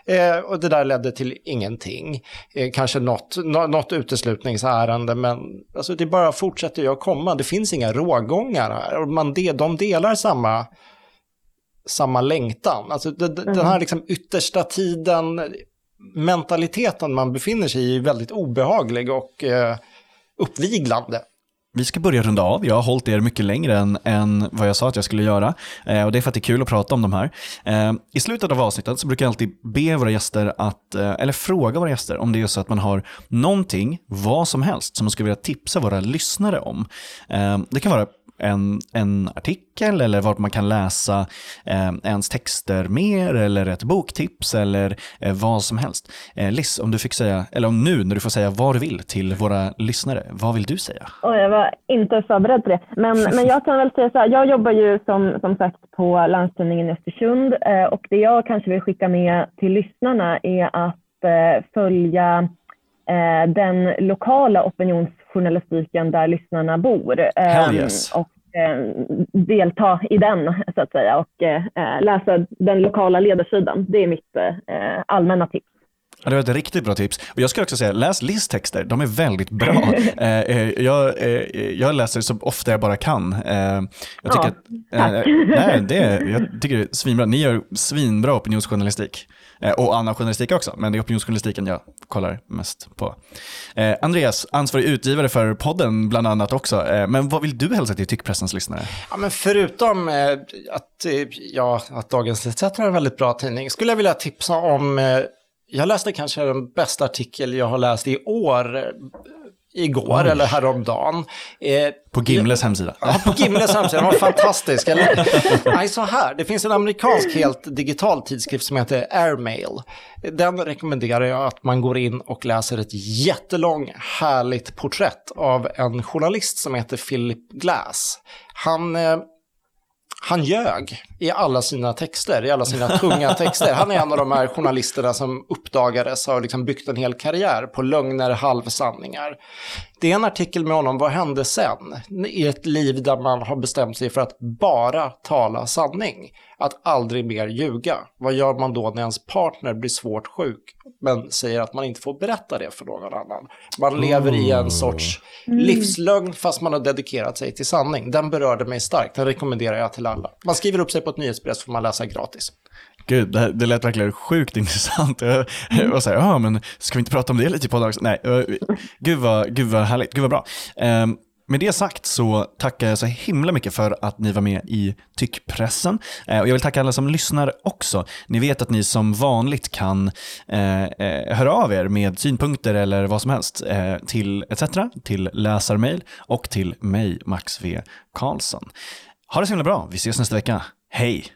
Eh, 0.05 0.37
och 0.37 0.59
det 0.59 0.69
där 0.69 0.85
ledde 0.85 1.11
till 1.11 1.38
ingenting. 1.43 2.21
Eh, 2.53 2.71
kanske 2.73 2.99
något, 2.99 3.38
något 3.45 3.93
uteslutningsärende, 3.93 5.15
men 5.15 5.39
alltså, 5.75 5.95
det 5.95 6.05
bara 6.05 6.32
fortsätter 6.32 6.82
ju 6.82 6.91
att 6.91 6.99
komma. 6.99 7.36
Det 7.36 7.43
finns 7.43 7.73
inga 7.73 7.93
rågångar 7.93 8.71
här. 8.71 9.01
Och 9.01 9.07
man 9.07 9.34
de, 9.34 9.51
de 9.51 9.77
delar 9.77 10.15
samma 10.15 10.65
samma 11.88 12.21
längtan. 12.21 12.91
Alltså 12.91 13.09
mm. 13.09 13.36
den 13.36 13.65
här 13.65 13.80
liksom 13.80 14.03
yttersta 14.07 14.63
tiden, 14.63 15.53
mentaliteten 16.14 17.14
man 17.14 17.34
befinner 17.34 17.68
sig 17.68 17.82
i 17.82 17.95
är 17.95 17.99
väldigt 17.99 18.32
obehaglig 18.32 19.12
och 19.12 19.43
eh, 19.43 19.78
uppviglande. 20.41 21.22
Vi 21.78 21.86
ska 21.86 21.99
börja 21.99 22.22
runda 22.22 22.41
av. 22.41 22.66
Jag 22.66 22.76
har 22.76 22.82
hållit 22.82 23.08
er 23.08 23.20
mycket 23.20 23.45
längre 23.45 23.78
än, 23.78 23.97
än 24.03 24.49
vad 24.51 24.70
jag 24.70 24.76
sa 24.76 24.89
att 24.89 24.95
jag 24.95 25.06
skulle 25.06 25.24
göra. 25.24 25.53
Eh, 25.86 26.06
och 26.06 26.12
det 26.12 26.20
är 26.20 26.22
för 26.22 26.30
att 26.30 26.34
det 26.34 26.39
är 26.39 26.41
kul 26.41 26.62
att 26.62 26.68
prata 26.68 26.95
om 26.95 27.01
de 27.01 27.14
här. 27.14 27.32
Eh, 27.66 27.93
I 28.14 28.20
slutet 28.20 28.51
av 28.51 28.62
avsnittet 28.62 28.99
så 28.99 29.08
brukar 29.08 29.26
jag 29.26 29.30
alltid 29.30 29.51
be 29.64 29.95
våra 29.95 30.12
gäster 30.12 30.53
att, 30.58 30.95
eh, 30.95 31.16
eller 31.20 31.34
fråga 31.34 31.80
våra 31.80 31.89
gäster 31.89 32.18
om 32.18 32.32
det 32.32 32.41
är 32.41 32.47
så 32.47 32.62
att 32.62 32.70
man 32.70 32.80
har 32.80 33.03
någonting, 33.28 33.99
vad 34.08 34.47
som 34.47 34.62
helst, 34.62 34.97
som 34.97 35.06
man 35.06 35.12
skulle 35.12 35.26
vilja 35.26 35.41
tipsa 35.41 35.80
våra 35.80 35.99
lyssnare 35.99 36.60
om. 36.60 36.88
Eh, 37.30 37.58
det 37.70 37.80
kan 37.80 37.91
vara 37.91 38.08
en, 38.38 38.79
en 38.93 39.29
artikel 39.36 40.01
eller 40.01 40.21
vart 40.21 40.38
man 40.38 40.51
kan 40.51 40.69
läsa 40.69 41.19
eh, 41.65 41.91
ens 42.03 42.29
texter 42.29 42.88
mer 42.88 43.36
eller 43.36 43.65
ett 43.65 43.83
boktips 43.83 44.55
eller 44.55 44.95
eh, 45.21 45.33
vad 45.33 45.61
som 45.61 45.77
helst. 45.77 46.11
Eh, 46.36 46.51
Liz, 46.51 46.79
om 46.79 46.91
du 46.91 46.97
fick 46.97 47.13
säga, 47.13 47.45
eller 47.51 47.67
om 47.67 47.83
nu 47.83 48.03
när 48.03 48.15
du 48.15 48.21
får 48.21 48.29
säga 48.29 48.49
vad 48.49 48.75
du 48.75 48.79
vill 48.79 48.99
till 48.99 49.33
våra 49.33 49.73
lyssnare, 49.77 50.23
vad 50.31 50.53
vill 50.55 50.63
du 50.63 50.77
säga? 50.77 51.05
Oj, 51.23 51.38
jag 51.38 51.49
var 51.49 51.71
inte 51.88 52.23
förberedd 52.27 52.63
på 52.63 52.69
det. 52.69 52.79
Men, 52.95 53.23
men 53.36 53.45
jag 53.45 53.65
kan 53.65 53.77
väl 53.77 53.91
säga 53.91 54.09
så 54.09 54.17
här, 54.17 54.29
jag 54.29 54.49
jobbar 54.49 54.71
ju 54.71 54.99
som, 55.05 55.38
som 55.41 55.55
sagt 55.55 55.91
på 55.97 56.27
Landstidningen 56.27 56.89
i 56.89 56.91
Östersund 56.91 57.53
eh, 57.61 57.83
och 57.83 58.07
det 58.09 58.17
jag 58.17 58.45
kanske 58.45 58.71
vill 58.71 58.81
skicka 58.81 59.07
med 59.07 59.49
till 59.57 59.71
lyssnarna 59.71 60.39
är 60.43 60.69
att 60.73 61.23
eh, 61.23 61.63
följa 61.73 62.49
den 63.47 63.93
lokala 63.99 64.64
opinionsjournalistiken 64.64 66.12
där 66.12 66.28
lyssnarna 66.28 66.78
bor. 66.78 67.20
Eh, 67.20 67.74
yes. 67.74 68.12
Och 68.14 68.30
eh, 68.60 68.93
delta 69.32 69.99
i 70.10 70.18
den, 70.18 70.64
så 70.76 70.82
att 70.82 70.91
säga, 70.91 71.18
och 71.18 71.43
eh, 71.43 72.01
läsa 72.01 72.45
den 72.49 72.82
lokala 72.82 73.20
ledarsidan. 73.20 73.86
Det 73.89 74.03
är 74.03 74.08
mitt 74.08 74.36
eh, 74.68 75.03
allmänna 75.06 75.47
tips. 75.47 75.74
Ja, 76.26 76.30
det 76.30 76.36
var 76.36 76.43
ett 76.43 76.49
riktigt 76.49 76.84
bra 76.84 76.95
tips. 76.95 77.19
Och 77.34 77.41
jag 77.41 77.49
skulle 77.49 77.63
också 77.63 77.78
säga, 77.78 77.91
läs 77.91 78.21
Liz 78.21 78.47
texter. 78.47 78.84
De 78.84 79.01
är 79.01 79.05
väldigt 79.05 79.49
bra. 79.49 79.73
eh, 80.17 80.39
eh, 80.39 80.69
jag, 80.69 81.17
eh, 81.17 81.30
jag 81.71 81.95
läser 81.95 82.21
så 82.21 82.38
ofta 82.41 82.71
jag 82.71 82.80
bara 82.80 82.97
kan. 82.97 83.34
Eh, 83.34 83.82
jag 84.23 84.32
tycker 84.32 84.53
Ja, 84.91 84.99
att, 84.99 85.13
eh, 85.13 85.23
nej, 85.47 85.82
det 85.88 85.97
är, 85.97 86.21
jag 86.28 86.61
tycker 86.61 86.78
det 86.78 86.84
är 86.84 86.88
svinbra. 86.91 87.26
Ni 87.26 87.38
gör 87.38 87.61
svinbra 87.76 88.36
opinionsjournalistik. 88.36 89.28
Eh, 89.61 89.71
och 89.71 89.97
annan 89.97 90.15
journalistik 90.15 90.51
också, 90.51 90.73
men 90.78 90.91
det 90.91 90.97
är 90.97 91.01
opinionsjournalistiken 91.01 91.67
jag 91.67 91.82
kollar 92.07 92.39
mest 92.49 92.89
på. 92.95 93.15
Eh, 93.76 93.95
Andreas, 94.01 94.47
ansvarig 94.51 94.86
utgivare 94.86 95.30
för 95.30 95.53
podden 95.53 96.09
bland 96.09 96.28
annat 96.28 96.53
också. 96.53 96.88
Eh, 96.88 97.07
men 97.07 97.30
vad 97.30 97.41
vill 97.41 97.57
du 97.57 97.76
hälsa 97.76 97.93
till 97.93 98.07
tyckpressens 98.07 98.53
lyssnare? 98.53 98.82
Ja, 99.11 99.17
men 99.17 99.32
förutom 99.32 100.09
eh, 100.09 100.32
att, 100.71 101.05
ja, 101.53 101.82
att 101.91 102.09
Dagens 102.09 102.47
ETC 102.47 102.63
är 102.63 102.82
en 102.82 102.93
väldigt 102.93 103.17
bra 103.17 103.34
tidning, 103.34 103.69
skulle 103.69 103.91
jag 103.91 103.97
vilja 103.97 104.13
tipsa 104.13 104.55
om, 104.55 104.99
eh, 104.99 105.19
jag 105.68 105.88
läste 105.88 106.11
kanske 106.11 106.41
den 106.41 106.72
bästa 106.72 107.05
artikel 107.05 107.53
jag 107.53 107.66
har 107.66 107.78
läst 107.78 108.07
i 108.07 108.18
år, 108.26 108.78
eh, 108.78 108.84
igår 109.74 110.24
Oj. 110.26 110.32
eller 110.32 110.45
häromdagen. 110.45 111.26
Eh, 111.61 111.89
På 112.11 112.24
Gimles 112.24 112.63
hemsida. 112.63 112.95
Ja, 113.01 113.22
på 113.26 113.34
Gimles 113.38 113.74
hemsida, 113.74 114.01
den 114.01 114.05
var 114.05 114.20
fantastisk. 114.20 114.88
Eller, 114.88 115.28
nej, 115.76 115.89
så 115.89 116.01
här, 116.01 116.36
det 116.36 116.45
finns 116.45 116.66
en 116.66 116.72
amerikansk 116.72 117.36
helt 117.36 117.76
digital 117.76 118.22
tidskrift 118.22 118.66
som 118.66 118.78
heter 118.78 119.07
Airmail. 119.11 119.82
Den 120.34 120.57
rekommenderar 120.66 121.26
jag 121.26 121.45
att 121.45 121.63
man 121.63 121.82
går 121.82 121.97
in 121.97 122.22
och 122.22 122.45
läser 122.45 122.78
ett 122.78 122.93
jättelång, 123.26 123.93
härligt 124.20 124.76
porträtt 124.76 125.32
av 125.36 125.68
en 125.76 126.03
journalist 126.03 126.57
som 126.57 126.76
heter 126.76 126.97
Philip 126.97 127.51
Glass. 127.51 128.20
Han... 128.53 128.95
Eh, 128.95 129.18
han 130.28 130.43
ljög 130.43 131.01
i 131.19 131.32
alla 131.32 131.61
sina 131.61 131.93
texter, 131.93 132.45
i 132.45 132.51
alla 132.51 132.65
sina 132.65 132.88
tunga 132.88 133.34
texter. 133.38 133.73
Han 133.73 133.91
är 133.91 133.95
en 133.95 134.11
av 134.11 134.17
de 134.17 134.32
här 134.32 134.47
journalisterna 134.47 135.13
som 135.13 135.45
uppdagades 135.49 136.28
och 136.28 136.34
har 136.34 136.41
liksom 136.41 136.65
byggt 136.65 136.88
en 136.88 136.95
hel 136.95 137.13
karriär 137.13 137.67
på 137.67 137.82
lögner, 137.82 138.32
halvsanningar. 138.32 139.36
Det 140.01 140.11
är 140.11 140.15
en 140.15 140.26
artikel 140.26 140.65
med 140.65 140.76
honom, 140.76 140.97
vad 140.97 141.11
hände 141.11 141.45
sen? 141.45 141.95
I 142.28 142.47
ett 142.47 142.65
liv 142.65 143.03
där 143.03 143.17
man 143.17 143.41
har 143.41 143.55
bestämt 143.55 143.97
sig 143.97 144.09
för 144.09 144.21
att 144.21 144.39
bara 144.39 145.09
tala 145.09 145.67
sanning. 145.67 146.32
Att 146.58 146.88
aldrig 146.88 147.26
mer 147.26 147.47
ljuga. 147.47 147.95
Vad 148.20 148.34
gör 148.34 148.53
man 148.60 148.74
då 148.74 148.89
när 148.95 149.01
ens 149.01 149.26
partner 149.26 149.74
blir 149.74 149.89
svårt 149.89 150.28
sjuk 150.28 150.64
men 151.01 151.32
säger 151.32 151.62
att 151.62 151.74
man 151.74 151.86
inte 151.86 152.01
får 152.01 152.20
berätta 152.20 152.58
det 152.58 152.72
för 152.74 152.86
någon 152.86 153.14
annan? 153.14 153.47
Man 153.80 154.01
lever 154.01 154.36
i 154.36 154.51
en 154.51 154.72
sorts 154.72 155.20
livslögn 155.47 156.34
fast 156.34 156.62
man 156.62 156.74
har 156.74 156.80
dedikerat 156.80 157.38
sig 157.38 157.53
till 157.56 157.66
sanning. 157.66 158.12
Den 158.12 158.30
berörde 158.30 158.66
mig 158.66 158.80
starkt, 158.80 159.16
den 159.16 159.26
rekommenderar 159.26 159.78
jag 159.78 159.93
till 159.93 160.06
alla. 160.06 160.30
Man 160.45 160.56
skriver 160.56 160.80
upp 160.80 160.91
sig 160.91 161.01
på 161.01 161.10
ett 161.10 161.18
nyhetsbrev 161.18 161.53
så 161.53 161.66
får 161.66 161.72
man 161.74 161.84
läsa 161.84 162.06
gratis. 162.06 162.51
Gud, 163.08 163.32
det, 163.32 163.39
här- 163.39 163.51
det 163.51 163.66
lät 163.66 163.86
verkligen 163.86 164.12
sjukt 164.12 164.58
intressant. 164.58 165.22
Jag 165.22 165.45
jag 165.70 165.89
var 165.89 165.99
så 165.99 166.10
här, 166.10 166.18
ja 166.18 166.38
men 166.38 166.62
ska 166.78 166.95
vi 166.97 166.99
inte 166.99 167.12
prata 167.12 167.34
om 167.34 167.38
det 167.38 167.49
lite 167.49 167.70
på 167.70 167.80
dagen? 167.80 167.93
Nej, 168.01 168.20
eh, 168.24 168.39
gud 168.99 169.20
vad, 169.20 169.56
gud 169.56 169.68
vad 169.68 169.82
härligt, 169.84 170.14
gud 170.14 170.22
vad 170.22 170.30
bra. 170.30 170.45
Ehm, 170.76 171.18
med 171.47 171.59
det 171.59 171.73
sagt 171.73 172.05
så 172.05 172.45
tackar 172.59 172.87
jag 172.87 172.97
så 172.97 173.05
himla 173.05 173.51
mycket 173.51 173.73
för 173.73 173.97
att 174.01 174.19
ni 174.19 174.31
var 174.31 174.41
med 174.41 174.61
i 174.67 174.95
tyckpressen. 175.17 175.99
Eh, 176.27 176.39
och 176.39 176.47
jag 176.47 176.53
vill 176.53 176.61
tacka 176.61 176.79
alla 176.79 176.91
som 176.91 177.07
lyssnar 177.07 177.51
också. 177.63 178.05
Ni 178.27 178.39
vet 178.39 178.61
att 178.61 178.69
ni 178.69 178.83
som 178.83 179.13
vanligt 179.13 179.71
kan 179.71 180.11
eh, 180.47 180.83
eh 180.83 181.35
höra 181.37 181.53
av 181.53 181.73
er 181.73 181.87
med 181.87 182.19
synpunkter 182.19 182.73
eller 182.73 183.07
vad 183.07 183.21
som 183.21 183.31
helst 183.31 183.63
eh, 183.67 183.97
till 183.97 184.45
ETC, 184.49 184.77
till 185.03 185.29
läsarmail 185.33 186.03
och 186.17 186.49
till 186.49 186.75
mig, 186.79 187.19
Max 187.25 187.61
V. 187.61 187.81
Karlsson. 188.13 188.69
Ha 189.33 189.41
det 189.41 189.47
så 189.47 189.51
himla 189.51 189.63
bra, 189.63 189.87
vi 189.91 189.97
ses 189.97 190.19
nästa 190.19 190.35
vecka. 190.35 190.61
Hej! 190.89 191.35